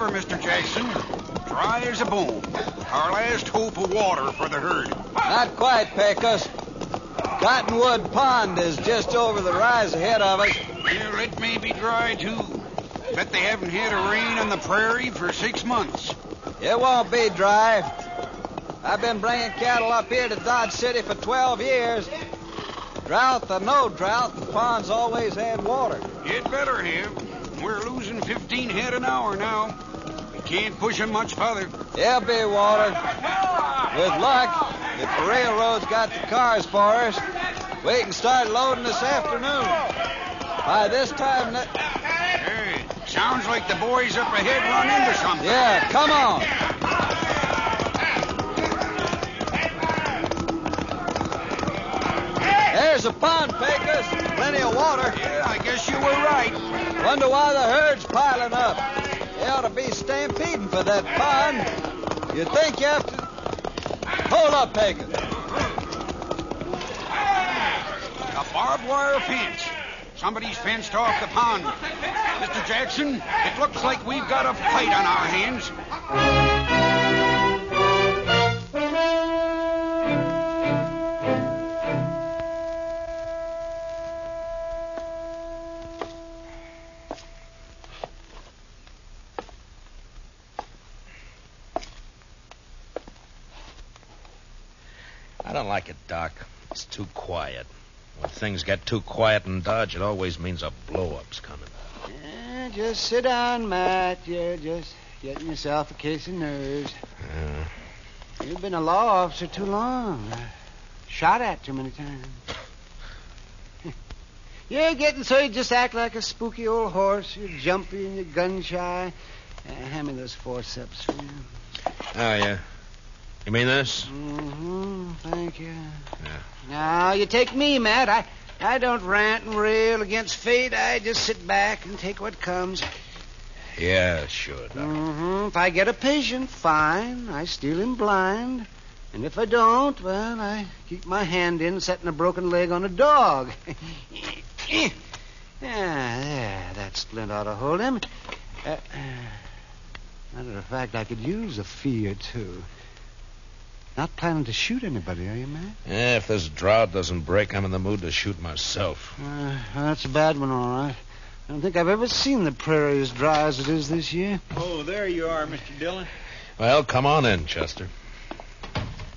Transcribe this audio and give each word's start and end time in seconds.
River, 0.00 0.18
Mr. 0.18 0.40
Jackson. 0.40 0.86
Dry 1.46 1.80
as 1.84 2.00
a 2.00 2.06
bone. 2.06 2.42
Our 2.90 3.12
last 3.12 3.48
hope 3.48 3.76
of 3.76 3.92
water 3.92 4.32
for 4.32 4.48
the 4.48 4.58
herd. 4.58 4.88
Not 5.14 5.56
quite, 5.56 5.88
Pecos. 5.94 6.48
Cottonwood 7.40 8.10
Pond 8.12 8.58
is 8.58 8.76
just 8.78 9.14
over 9.14 9.40
the 9.40 9.52
rise 9.52 9.94
ahead 9.94 10.22
of 10.22 10.40
us. 10.40 10.56
Well, 10.82 11.18
it 11.20 11.38
may 11.38 11.58
be 11.58 11.72
dry, 11.72 12.14
too. 12.14 12.38
Bet 13.14 13.30
they 13.32 13.40
haven't 13.40 13.70
had 13.70 13.92
a 13.92 14.10
rain 14.10 14.38
on 14.38 14.48
the 14.48 14.56
prairie 14.56 15.10
for 15.10 15.32
six 15.32 15.64
months. 15.64 16.14
It 16.62 16.78
won't 16.78 17.10
be 17.10 17.28
dry. 17.30 17.82
I've 18.82 19.00
been 19.00 19.18
bringing 19.18 19.50
cattle 19.52 19.92
up 19.92 20.08
here 20.08 20.28
to 20.28 20.36
Dodge 20.36 20.72
City 20.72 21.02
for 21.02 21.14
12 21.14 21.60
years. 21.60 22.08
Drought 23.06 23.50
or 23.50 23.60
no 23.60 23.88
drought, 23.88 24.34
the 24.36 24.46
pond's 24.46 24.88
always 24.88 25.34
had 25.34 25.62
water. 25.62 26.00
It 26.24 26.48
better 26.50 26.82
have. 26.82 27.62
We're 27.62 27.80
losing 27.80 28.22
15 28.22 28.70
head 28.70 28.94
an 28.94 29.04
hour 29.04 29.36
now. 29.36 29.76
Can't 30.50 30.76
push 30.80 30.98
him 30.98 31.12
much 31.12 31.34
further. 31.34 31.68
There'll 31.94 32.20
be 32.22 32.44
water. 32.44 32.90
With 32.90 34.20
luck, 34.20 34.74
if 34.98 35.08
the 35.20 35.26
railroad's 35.28 35.86
got 35.86 36.10
the 36.10 36.26
cars 36.26 36.66
for 36.66 36.78
us, 36.80 37.16
we 37.84 38.00
can 38.02 38.10
start 38.10 38.50
loading 38.50 38.82
this 38.82 39.00
afternoon. 39.00 39.64
By 40.66 40.88
this 40.88 41.12
time, 41.12 41.52
ne- 41.52 41.60
Hey, 41.60 42.84
sounds 43.06 43.46
like 43.46 43.68
the 43.68 43.76
boys 43.76 44.16
up 44.16 44.26
ahead 44.32 44.60
run 44.64 45.00
into 45.00 45.14
something. 45.20 45.46
yeah, 45.46 45.88
come 45.90 46.10
on. 46.10 46.40
There's 52.74 53.04
a 53.04 53.12
pond, 53.12 53.52
Pecos. 53.52 54.34
Plenty 54.34 54.62
of 54.62 54.74
water. 54.74 55.14
Yeah, 55.16 55.44
I 55.46 55.58
guess 55.58 55.88
you 55.88 55.94
were 55.94 56.02
right. 56.02 56.52
Wonder 57.04 57.28
why 57.28 57.52
the 57.52 57.62
herd's 57.62 58.04
piling 58.06 58.52
up. 58.52 58.99
They 59.40 59.46
ought 59.46 59.62
to 59.62 59.70
be 59.70 59.90
stampeding 59.90 60.68
for 60.68 60.82
that 60.82 61.02
pond. 61.16 62.36
You 62.36 62.44
think 62.44 62.78
you 62.78 62.84
have 62.84 63.06
to... 63.06 63.16
Hold 64.28 64.52
up, 64.52 64.74
Pagan. 64.74 65.10
A 68.36 68.44
barbed 68.52 68.86
wire 68.86 69.18
fence. 69.20 69.62
Somebody's 70.16 70.58
fenced 70.58 70.94
off 70.94 71.18
the 71.22 71.26
pond. 71.28 71.64
Mr. 71.64 72.66
Jackson, 72.66 73.14
it 73.14 73.58
looks 73.58 73.82
like 73.82 74.06
we've 74.06 74.28
got 74.28 74.44
a 74.44 74.52
fight 74.52 74.88
on 74.88 75.06
our 75.06 75.26
hands. 75.26 75.72
Like 95.80 95.88
it, 95.88 95.96
Doc. 96.08 96.32
It's 96.70 96.84
too 96.84 97.06
quiet. 97.14 97.66
When 98.18 98.28
things 98.28 98.64
get 98.64 98.84
too 98.84 99.00
quiet 99.00 99.46
in 99.46 99.62
Dodge, 99.62 99.96
it 99.96 100.02
always 100.02 100.38
means 100.38 100.62
a 100.62 100.70
blow-up's 100.86 101.40
coming. 101.40 101.70
Eh, 102.06 102.68
just 102.74 103.04
sit 103.04 103.24
down, 103.24 103.66
Matt. 103.66 104.18
You're 104.26 104.58
just 104.58 104.92
getting 105.22 105.46
yourself 105.46 105.90
a 105.90 105.94
case 105.94 106.28
of 106.28 106.34
nerves. 106.34 106.92
Uh, 107.18 107.64
You've 108.44 108.60
been 108.60 108.74
a 108.74 108.80
law 108.80 109.24
officer 109.24 109.46
too 109.46 109.64
long. 109.64 110.30
Shot 111.08 111.40
at 111.40 111.64
too 111.64 111.72
many 111.72 111.92
times. 111.92 112.26
You're 114.68 114.94
getting 114.96 115.24
so 115.24 115.38
you 115.38 115.48
just 115.48 115.72
act 115.72 115.94
like 115.94 116.14
a 116.14 116.20
spooky 116.20 116.68
old 116.68 116.92
horse. 116.92 117.34
You're 117.38 117.48
jumpy 117.58 118.04
and 118.04 118.16
you're 118.16 118.24
gun 118.26 118.60
shy. 118.60 119.14
Uh, 119.66 119.72
hand 119.72 120.08
me 120.08 120.12
those 120.12 120.34
forceps, 120.34 121.06
oh, 121.08 122.34
yeah. 122.34 122.58
You 123.46 123.52
mean 123.52 123.66
this? 123.66 124.04
Mm-hmm. 124.04 125.10
Thank 125.30 125.60
you. 125.60 125.72
Yeah. 126.24 126.36
Now, 126.68 127.12
you 127.12 127.26
take 127.26 127.54
me, 127.54 127.78
Matt. 127.78 128.08
I, 128.08 128.26
I 128.60 128.78
don't 128.78 129.02
rant 129.04 129.44
and 129.44 129.54
rail 129.54 130.02
against 130.02 130.36
fate. 130.36 130.74
I 130.74 130.98
just 130.98 131.24
sit 131.24 131.46
back 131.46 131.86
and 131.86 131.98
take 131.98 132.20
what 132.20 132.40
comes. 132.40 132.82
Yeah, 133.78 134.26
sure, 134.26 134.68
Doc. 134.68 134.76
Mm-hmm. 134.76 135.46
If 135.48 135.56
I 135.56 135.70
get 135.70 135.88
a 135.88 135.94
patient, 135.94 136.50
fine. 136.50 137.30
I 137.30 137.46
steal 137.46 137.80
him 137.80 137.94
blind. 137.94 138.66
And 139.12 139.24
if 139.24 139.38
I 139.38 139.46
don't, 139.46 140.00
well, 140.02 140.40
I 140.40 140.66
keep 140.88 141.06
my 141.06 141.24
hand 141.24 141.62
in 141.62 141.80
setting 141.80 142.06
a 142.06 142.12
broken 142.12 142.50
leg 142.50 142.70
on 142.70 142.84
a 142.84 142.88
dog. 142.88 143.50
yeah, 144.68 144.90
there. 145.60 146.70
That 146.74 146.96
splint 146.96 147.32
ought 147.32 147.44
to 147.44 147.54
hold 147.54 147.80
him. 147.80 148.00
Uh, 148.64 148.76
matter 150.34 150.58
of 150.58 150.64
fact, 150.66 150.94
I 150.94 151.04
could 151.04 151.18
use 151.18 151.58
a 151.58 151.64
fee 151.64 152.08
or 152.08 152.14
two. 152.14 152.62
Not 154.00 154.16
planning 154.16 154.44
to 154.44 154.52
shoot 154.54 154.82
anybody, 154.82 155.28
are 155.28 155.34
you, 155.34 155.46
Matt? 155.46 155.74
Yeah, 155.86 156.16
if 156.16 156.26
this 156.26 156.48
drought 156.48 156.90
doesn't 156.90 157.20
break, 157.26 157.54
I'm 157.54 157.66
in 157.66 157.70
the 157.70 157.78
mood 157.78 158.00
to 158.00 158.10
shoot 158.10 158.40
myself. 158.40 159.14
Uh, 159.22 159.58
that's 159.74 160.06
a 160.06 160.08
bad 160.08 160.40
one, 160.40 160.50
all 160.50 160.86
right. 160.86 160.94
I 161.46 161.52
don't 161.52 161.60
think 161.60 161.76
I've 161.76 161.86
ever 161.86 162.08
seen 162.08 162.44
the 162.44 162.52
prairie 162.52 163.02
as 163.02 163.10
dry 163.10 163.42
as 163.42 163.60
it 163.60 163.68
is 163.68 163.90
this 163.90 164.10
year. 164.14 164.40
Oh, 164.56 164.84
there 164.84 165.06
you 165.06 165.26
are, 165.26 165.46
Mr. 165.46 165.78
Dillon. 165.78 166.06
Well, 166.58 166.82
come 166.82 167.04
on 167.04 167.26
in, 167.26 167.44
Chester. 167.44 167.88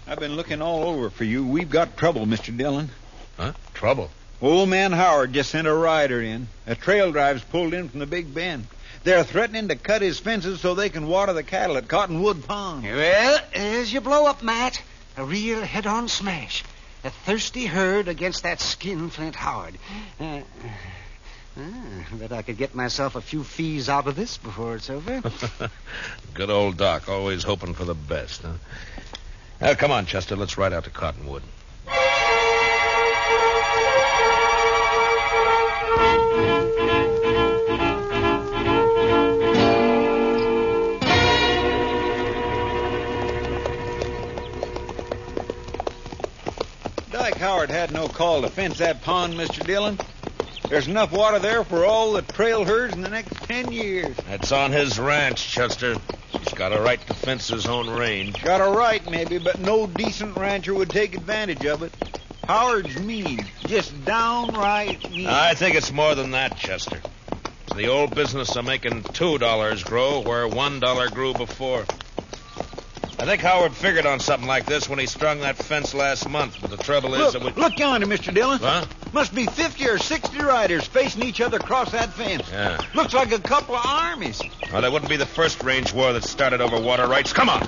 I've 0.05 0.19
been 0.19 0.35
looking 0.35 0.61
all 0.61 0.83
over 0.83 1.09
for 1.09 1.23
you. 1.23 1.47
We've 1.47 1.69
got 1.69 1.95
trouble, 1.95 2.25
Mr. 2.25 2.53
Dillon. 2.57 2.89
Huh? 3.37 3.53
Trouble? 3.73 4.11
Old 4.41 4.67
man 4.67 4.91
Howard 4.91 5.31
just 5.31 5.51
sent 5.51 5.65
a 5.65 5.73
rider 5.73 6.21
in. 6.21 6.49
A 6.67 6.75
trail 6.75 7.13
drive's 7.13 7.45
pulled 7.45 7.73
in 7.73 7.87
from 7.87 8.01
the 8.01 8.05
Big 8.05 8.33
Bend. 8.33 8.67
They're 9.03 9.23
threatening 9.23 9.67
to 9.67 9.75
cut 9.75 10.01
his 10.01 10.19
fences 10.19 10.61
so 10.61 10.75
they 10.75 10.89
can 10.89 11.07
water 11.07 11.33
the 11.33 11.43
cattle 11.43 11.75
at 11.77 11.87
Cottonwood 11.87 12.45
Pond. 12.47 12.83
Well, 12.83 13.39
there's 13.53 13.91
your 13.91 14.01
blow 14.01 14.25
up, 14.25 14.41
Matt. 14.41 14.81
A 15.17 15.25
real 15.25 15.61
head 15.61 15.85
on 15.85 16.07
smash. 16.07 16.63
A 17.03 17.09
thirsty 17.09 17.65
herd 17.65 18.07
against 18.07 18.43
that 18.43 18.61
skinflint 18.61 19.35
Howard. 19.35 19.77
Uh, 20.19 20.41
uh, 21.57 21.61
bet 22.13 22.31
I 22.31 22.41
could 22.41 22.57
get 22.57 22.73
myself 22.73 23.15
a 23.15 23.21
few 23.21 23.43
fees 23.43 23.89
out 23.89 24.07
of 24.07 24.15
this 24.15 24.37
before 24.37 24.75
it's 24.75 24.89
over. 24.89 25.21
Good 26.33 26.49
old 26.49 26.77
Doc, 26.77 27.09
always 27.09 27.43
hoping 27.43 27.73
for 27.73 27.83
the 27.83 27.93
best, 27.93 28.41
huh? 28.41 28.53
Now, 29.59 29.73
come 29.75 29.91
on, 29.91 30.05
Chester. 30.05 30.35
Let's 30.35 30.57
ride 30.57 30.73
out 30.73 30.85
to 30.85 30.89
Cottonwood. 30.89 31.43
Howard 47.43 47.71
had 47.71 47.91
no 47.91 48.07
call 48.07 48.41
to 48.41 48.47
fence 48.47 48.77
that 48.77 49.01
pond, 49.01 49.33
Mr. 49.33 49.65
Dillon. 49.65 49.99
There's 50.69 50.87
enough 50.87 51.11
water 51.11 51.39
there 51.39 51.65
for 51.65 51.83
all 51.83 52.13
the 52.13 52.21
trail 52.21 52.63
herds 52.63 52.95
in 52.95 53.01
the 53.01 53.09
next 53.09 53.35
ten 53.43 53.69
years. 53.69 54.15
That's 54.29 54.53
on 54.53 54.71
his 54.71 54.97
ranch, 54.97 55.45
Chester. 55.51 55.97
He's 56.31 56.53
got 56.53 56.71
a 56.71 56.79
right 56.79 57.05
to 57.05 57.13
fence 57.13 57.49
his 57.49 57.67
own 57.67 57.89
range. 57.89 58.41
Got 58.41 58.61
a 58.61 58.71
right, 58.71 59.05
maybe, 59.11 59.39
but 59.39 59.59
no 59.59 59.87
decent 59.87 60.37
rancher 60.37 60.73
would 60.73 60.89
take 60.89 61.15
advantage 61.15 61.65
of 61.65 61.83
it. 61.83 61.91
Howard's 62.47 62.97
mean. 62.97 63.45
Just 63.65 64.05
downright 64.05 65.11
mean. 65.11 65.27
I 65.27 65.53
think 65.53 65.75
it's 65.75 65.91
more 65.91 66.15
than 66.15 66.31
that, 66.31 66.55
Chester. 66.55 67.01
It's 67.65 67.75
the 67.75 67.89
old 67.89 68.15
business 68.15 68.55
of 68.55 68.63
making 68.63 69.03
two 69.03 69.37
dollars 69.37 69.83
grow 69.83 70.21
where 70.21 70.47
one 70.47 70.79
dollar 70.79 71.09
grew 71.09 71.33
before. 71.33 71.83
I 73.19 73.25
think 73.25 73.41
Howard 73.41 73.73
figured 73.73 74.05
on 74.05 74.19
something 74.19 74.47
like 74.47 74.65
this 74.65 74.89
when 74.89 74.99
he 74.99 75.05
strung 75.05 75.39
that 75.41 75.57
fence 75.57 75.93
last 75.93 76.27
month. 76.27 76.57
But 76.59 76.71
the 76.71 76.77
trouble 76.77 77.13
is 77.13 77.21
Look, 77.21 77.33
that 77.33 77.55
we. 77.55 77.61
look 77.61 77.77
yonder, 77.77 78.07
Mr. 78.07 78.33
Dillon. 78.33 78.59
Huh? 78.59 78.85
Must 79.13 79.33
be 79.33 79.45
50 79.45 79.87
or 79.87 79.97
60 79.97 80.39
riders 80.39 80.85
facing 80.85 81.23
each 81.23 81.39
other 81.39 81.57
across 81.57 81.91
that 81.91 82.11
fence. 82.13 82.49
Yeah. 82.51 82.79
Looks 82.95 83.13
like 83.13 83.31
a 83.31 83.39
couple 83.39 83.75
of 83.75 83.85
armies. 83.85 84.41
Well, 84.71 84.81
that 84.81 84.91
wouldn't 84.91 85.09
be 85.09 85.17
the 85.17 85.25
first 85.25 85.63
range 85.63 85.93
war 85.93 86.11
that 86.13 86.23
started 86.23 86.59
over 86.61 86.79
water 86.79 87.07
rights. 87.07 87.31
Come 87.31 87.49
on. 87.49 87.61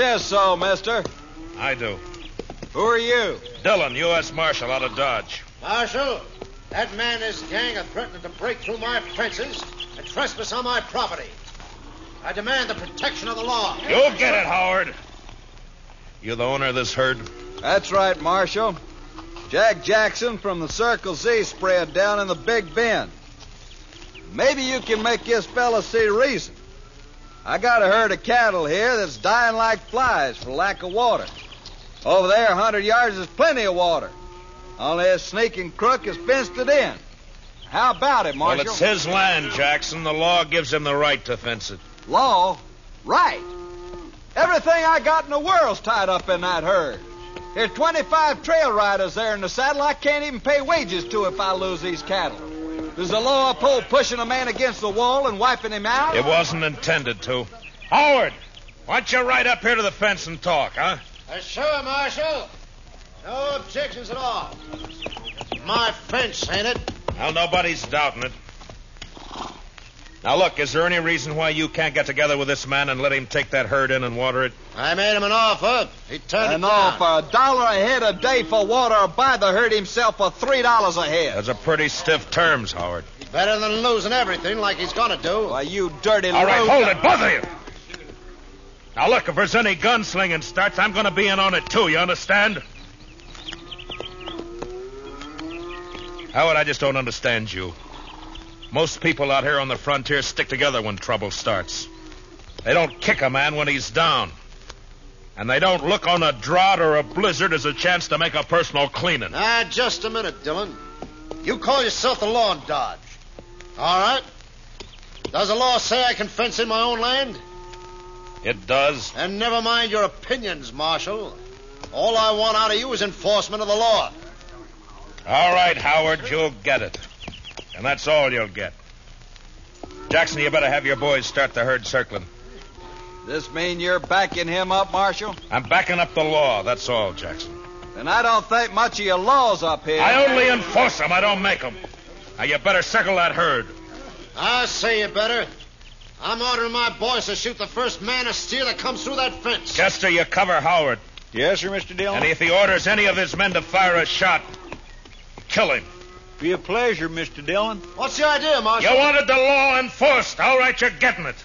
Says 0.00 0.24
so, 0.24 0.56
mister? 0.56 1.04
I 1.58 1.74
do. 1.74 1.98
Who 2.72 2.80
are 2.80 2.96
you? 2.96 3.38
Dillon, 3.62 3.94
U.S. 3.96 4.32
Marshal 4.32 4.72
out 4.72 4.82
of 4.82 4.96
Dodge. 4.96 5.42
Marshal, 5.60 6.22
that 6.70 6.96
man 6.96 7.16
and 7.16 7.24
his 7.24 7.42
gang 7.50 7.76
are 7.76 7.82
threatening 7.82 8.22
to 8.22 8.30
break 8.30 8.56
through 8.60 8.78
my 8.78 9.00
fences 9.14 9.62
and 9.98 10.06
trespass 10.06 10.54
on 10.54 10.64
my 10.64 10.80
property. 10.80 11.28
I 12.24 12.32
demand 12.32 12.70
the 12.70 12.76
protection 12.76 13.28
of 13.28 13.36
the 13.36 13.42
law. 13.42 13.76
You'll 13.86 14.16
get 14.16 14.32
it, 14.32 14.46
Howard. 14.46 14.94
You're 16.22 16.36
the 16.36 16.44
owner 16.44 16.68
of 16.68 16.74
this 16.74 16.94
herd? 16.94 17.18
That's 17.60 17.92
right, 17.92 18.18
Marshal. 18.22 18.76
Jack 19.50 19.84
Jackson 19.84 20.38
from 20.38 20.60
the 20.60 20.68
Circle 20.68 21.14
Z 21.14 21.42
spread 21.42 21.92
down 21.92 22.20
in 22.20 22.26
the 22.26 22.34
Big 22.34 22.74
Bend. 22.74 23.10
Maybe 24.32 24.62
you 24.62 24.80
can 24.80 25.02
make 25.02 25.24
this 25.24 25.44
fella 25.44 25.82
see 25.82 26.08
reason. 26.08 26.54
I 27.44 27.58
got 27.58 27.82
a 27.82 27.86
herd 27.86 28.12
of 28.12 28.22
cattle 28.22 28.66
here 28.66 28.96
that's 28.96 29.16
dying 29.16 29.56
like 29.56 29.80
flies 29.88 30.36
for 30.36 30.50
lack 30.50 30.82
of 30.82 30.92
water. 30.92 31.26
Over 32.04 32.28
there, 32.28 32.48
a 32.48 32.54
hundred 32.54 32.84
yards, 32.84 33.16
is 33.16 33.26
plenty 33.26 33.64
of 33.64 33.74
water. 33.74 34.10
Only 34.78 35.04
this 35.04 35.22
sneaking 35.22 35.72
crook 35.72 36.06
has 36.06 36.16
fenced 36.16 36.56
it 36.56 36.68
in. 36.68 36.94
How 37.66 37.92
about 37.92 38.26
it, 38.26 38.34
Marshal? 38.34 38.64
Well, 38.64 38.72
it's 38.72 38.78
his 38.78 39.06
land, 39.06 39.52
Jackson. 39.52 40.02
The 40.02 40.12
law 40.12 40.44
gives 40.44 40.72
him 40.72 40.84
the 40.84 40.96
right 40.96 41.24
to 41.26 41.36
fence 41.36 41.70
it. 41.70 41.78
Law? 42.08 42.58
Right. 43.04 43.42
Everything 44.36 44.84
I 44.84 45.00
got 45.00 45.24
in 45.24 45.30
the 45.30 45.38
world's 45.38 45.80
tied 45.80 46.08
up 46.08 46.28
in 46.28 46.40
that 46.40 46.64
herd. 46.64 47.00
There's 47.54 47.70
25 47.72 48.42
trail 48.42 48.72
riders 48.72 49.14
there 49.14 49.34
in 49.34 49.40
the 49.40 49.48
saddle 49.48 49.82
I 49.82 49.94
can't 49.94 50.24
even 50.24 50.40
pay 50.40 50.60
wages 50.60 51.04
to 51.08 51.24
if 51.24 51.40
I 51.40 51.52
lose 51.52 51.82
these 51.82 52.02
cattle. 52.02 52.38
Does 53.00 53.08
the 53.08 53.18
law 53.18 53.52
uphold 53.52 53.84
pushing 53.88 54.18
a 54.18 54.26
man 54.26 54.48
against 54.48 54.82
the 54.82 54.90
wall 54.90 55.26
and 55.26 55.38
wiping 55.38 55.72
him 55.72 55.86
out? 55.86 56.16
It 56.16 56.24
wasn't 56.26 56.64
intended 56.64 57.22
to. 57.22 57.46
Howard, 57.88 58.34
why 58.84 59.00
don't 59.00 59.10
you 59.10 59.22
ride 59.22 59.46
up 59.46 59.62
here 59.62 59.74
to 59.74 59.80
the 59.80 59.90
fence 59.90 60.26
and 60.26 60.40
talk, 60.42 60.74
huh? 60.74 60.98
Uh, 61.32 61.38
sure, 61.38 61.82
Marshal. 61.82 62.46
No 63.24 63.56
objections 63.56 64.10
at 64.10 64.18
all. 64.18 64.54
It's 64.74 65.64
My 65.64 65.92
fence, 65.92 66.46
ain't 66.50 66.66
it? 66.66 66.78
Well, 67.16 67.32
nobody's 67.32 67.86
doubting 67.86 68.24
it. 68.24 68.32
Now, 70.22 70.36
look, 70.36 70.58
is 70.58 70.72
there 70.74 70.84
any 70.84 70.98
reason 70.98 71.34
why 71.34 71.48
you 71.48 71.68
can't 71.70 71.94
get 71.94 72.04
together 72.04 72.36
with 72.36 72.46
this 72.46 72.66
man 72.66 72.90
and 72.90 73.00
let 73.00 73.10
him 73.10 73.26
take 73.26 73.50
that 73.50 73.64
herd 73.66 73.90
in 73.90 74.04
and 74.04 74.18
water 74.18 74.44
it? 74.44 74.52
I 74.76 74.94
made 74.94 75.16
him 75.16 75.22
an 75.22 75.32
offer. 75.32 75.88
He 76.10 76.18
turned 76.18 76.52
And 76.52 76.62
it 76.62 76.66
all 76.66 76.90
down. 76.90 76.98
for 77.22 77.28
a 77.28 77.32
dollar 77.32 77.64
a 77.64 77.72
head 77.74 78.02
a 78.02 78.12
day 78.12 78.42
for 78.42 78.66
water 78.66 78.94
or 78.96 79.08
buy 79.08 79.38
the 79.38 79.50
herd 79.50 79.72
himself 79.72 80.18
for 80.18 80.30
three 80.30 80.60
dollars 80.60 80.98
a 80.98 81.06
head. 81.06 81.36
That's 81.38 81.48
a 81.48 81.54
pretty 81.54 81.88
stiff 81.88 82.30
terms, 82.30 82.70
Howard. 82.72 83.04
Better 83.32 83.58
than 83.60 83.80
losing 83.80 84.12
everything 84.12 84.58
like 84.58 84.76
he's 84.76 84.92
gonna 84.92 85.16
do. 85.16 85.48
Why, 85.48 85.62
you 85.62 85.90
dirty 86.02 86.28
All 86.28 86.44
right, 86.44 86.60
loser. 86.60 86.70
hold 86.72 86.88
it, 86.88 87.02
both 87.02 87.20
of 87.22 87.32
you. 87.32 87.40
Now, 88.96 89.08
look, 89.08 89.26
if 89.28 89.34
there's 89.36 89.54
any 89.54 89.74
gunslinging 89.76 90.42
starts, 90.42 90.78
I'm 90.78 90.92
going 90.92 91.04
to 91.06 91.12
be 91.12 91.28
in 91.28 91.38
on 91.38 91.54
it, 91.54 91.64
too. 91.70 91.88
You 91.88 91.98
understand? 91.98 92.60
Howard, 96.34 96.56
I 96.56 96.64
just 96.64 96.80
don't 96.80 96.96
understand 96.96 97.52
you. 97.52 97.72
Most 98.72 99.00
people 99.00 99.32
out 99.32 99.44
here 99.44 99.58
on 99.58 99.68
the 99.68 99.76
frontier 99.76 100.22
stick 100.22 100.48
together 100.48 100.80
when 100.80 100.96
trouble 100.96 101.30
starts. 101.30 101.88
They 102.64 102.72
don't 102.72 103.00
kick 103.00 103.22
a 103.22 103.30
man 103.30 103.56
when 103.56 103.66
he's 103.66 103.90
down. 103.90 104.30
And 105.36 105.48
they 105.48 105.58
don't 105.58 105.86
look 105.86 106.06
on 106.06 106.22
a 106.22 106.32
drought 106.32 106.80
or 106.80 106.96
a 106.96 107.02
blizzard 107.02 107.52
as 107.52 107.64
a 107.64 107.72
chance 107.72 108.08
to 108.08 108.18
make 108.18 108.34
a 108.34 108.44
personal 108.44 108.88
cleaning. 108.88 109.30
Ah, 109.34 109.64
just 109.70 110.04
a 110.04 110.10
minute, 110.10 110.44
Dillon. 110.44 110.76
You 111.42 111.58
call 111.58 111.82
yourself 111.82 112.20
the 112.20 112.26
law 112.26 112.52
in 112.52 112.60
Dodge. 112.66 112.98
All 113.78 114.00
right. 114.00 114.22
Does 115.32 115.48
the 115.48 115.54
law 115.54 115.78
say 115.78 116.04
I 116.04 116.12
can 116.12 116.28
fence 116.28 116.58
in 116.58 116.68
my 116.68 116.82
own 116.82 117.00
land? 117.00 117.38
It 118.44 118.66
does. 118.66 119.12
And 119.16 119.38
never 119.38 119.62
mind 119.62 119.90
your 119.90 120.04
opinions, 120.04 120.72
Marshal. 120.72 121.36
All 121.92 122.16
I 122.16 122.32
want 122.32 122.56
out 122.56 122.70
of 122.70 122.78
you 122.78 122.92
is 122.92 123.02
enforcement 123.02 123.62
of 123.62 123.68
the 123.68 123.74
law. 123.74 124.12
All 125.26 125.54
right, 125.54 125.76
Howard, 125.76 126.20
you'll 126.30 126.52
get 126.62 126.82
it. 126.82 126.98
And 127.76 127.84
that's 127.84 128.06
all 128.08 128.32
you'll 128.32 128.48
get. 128.48 128.72
Jackson, 130.10 130.40
you 130.40 130.50
better 130.50 130.68
have 130.68 130.84
your 130.84 130.96
boys 130.96 131.26
start 131.26 131.54
the 131.54 131.64
herd 131.64 131.86
circling. 131.86 132.24
This 133.26 133.50
mean 133.52 133.80
you're 133.80 134.00
backing 134.00 134.48
him 134.48 134.72
up, 134.72 134.92
Marshal? 134.92 135.36
I'm 135.50 135.62
backing 135.62 135.98
up 135.98 136.14
the 136.14 136.24
law, 136.24 136.62
that's 136.62 136.88
all, 136.88 137.12
Jackson. 137.12 137.54
Then 137.94 138.08
I 138.08 138.22
don't 138.22 138.44
think 138.44 138.72
much 138.72 138.98
of 138.98 139.06
your 139.06 139.18
laws 139.18 139.62
up 139.62 139.84
here. 139.84 140.00
I 140.00 140.26
only 140.26 140.48
enforce 140.48 140.98
them, 140.98 141.12
I 141.12 141.20
don't 141.20 141.42
make 141.42 141.60
them. 141.60 141.76
Now, 142.38 142.44
you 142.44 142.58
better 142.58 142.82
circle 142.82 143.16
that 143.16 143.32
herd. 143.32 143.66
I 144.36 144.66
say 144.66 145.00
you 145.00 145.08
better. 145.08 145.46
I'm 146.22 146.40
ordering 146.42 146.72
my 146.72 146.90
boys 146.98 147.26
to 147.26 147.36
shoot 147.36 147.56
the 147.56 147.66
first 147.66 148.02
man 148.02 148.26
of 148.26 148.34
steer 148.34 148.64
that 148.64 148.78
comes 148.78 149.04
through 149.04 149.16
that 149.16 149.34
fence. 149.34 149.74
Chester, 149.74 150.08
you 150.10 150.24
cover 150.24 150.60
Howard. 150.60 150.98
Yes, 151.32 151.60
sir, 151.60 151.70
Mr. 151.70 151.96
Dillon. 151.96 152.22
And 152.22 152.24
if 152.24 152.40
he 152.40 152.50
orders 152.50 152.86
any 152.86 153.06
of 153.06 153.16
his 153.16 153.36
men 153.36 153.52
to 153.52 153.62
fire 153.62 153.96
a 153.96 154.06
shot, 154.06 154.42
kill 155.48 155.70
him. 155.72 155.84
Be 156.40 156.52
a 156.52 156.58
pleasure, 156.58 157.10
Mr. 157.10 157.44
Dillon. 157.44 157.78
What's 157.96 158.16
the 158.16 158.26
idea, 158.26 158.62
Marshal? 158.62 158.90
You 158.90 158.98
wanted 158.98 159.26
the 159.26 159.36
law 159.36 159.78
enforced. 159.78 160.40
All 160.40 160.58
right, 160.58 160.78
you're 160.80 160.88
getting 160.88 161.26
it. 161.26 161.36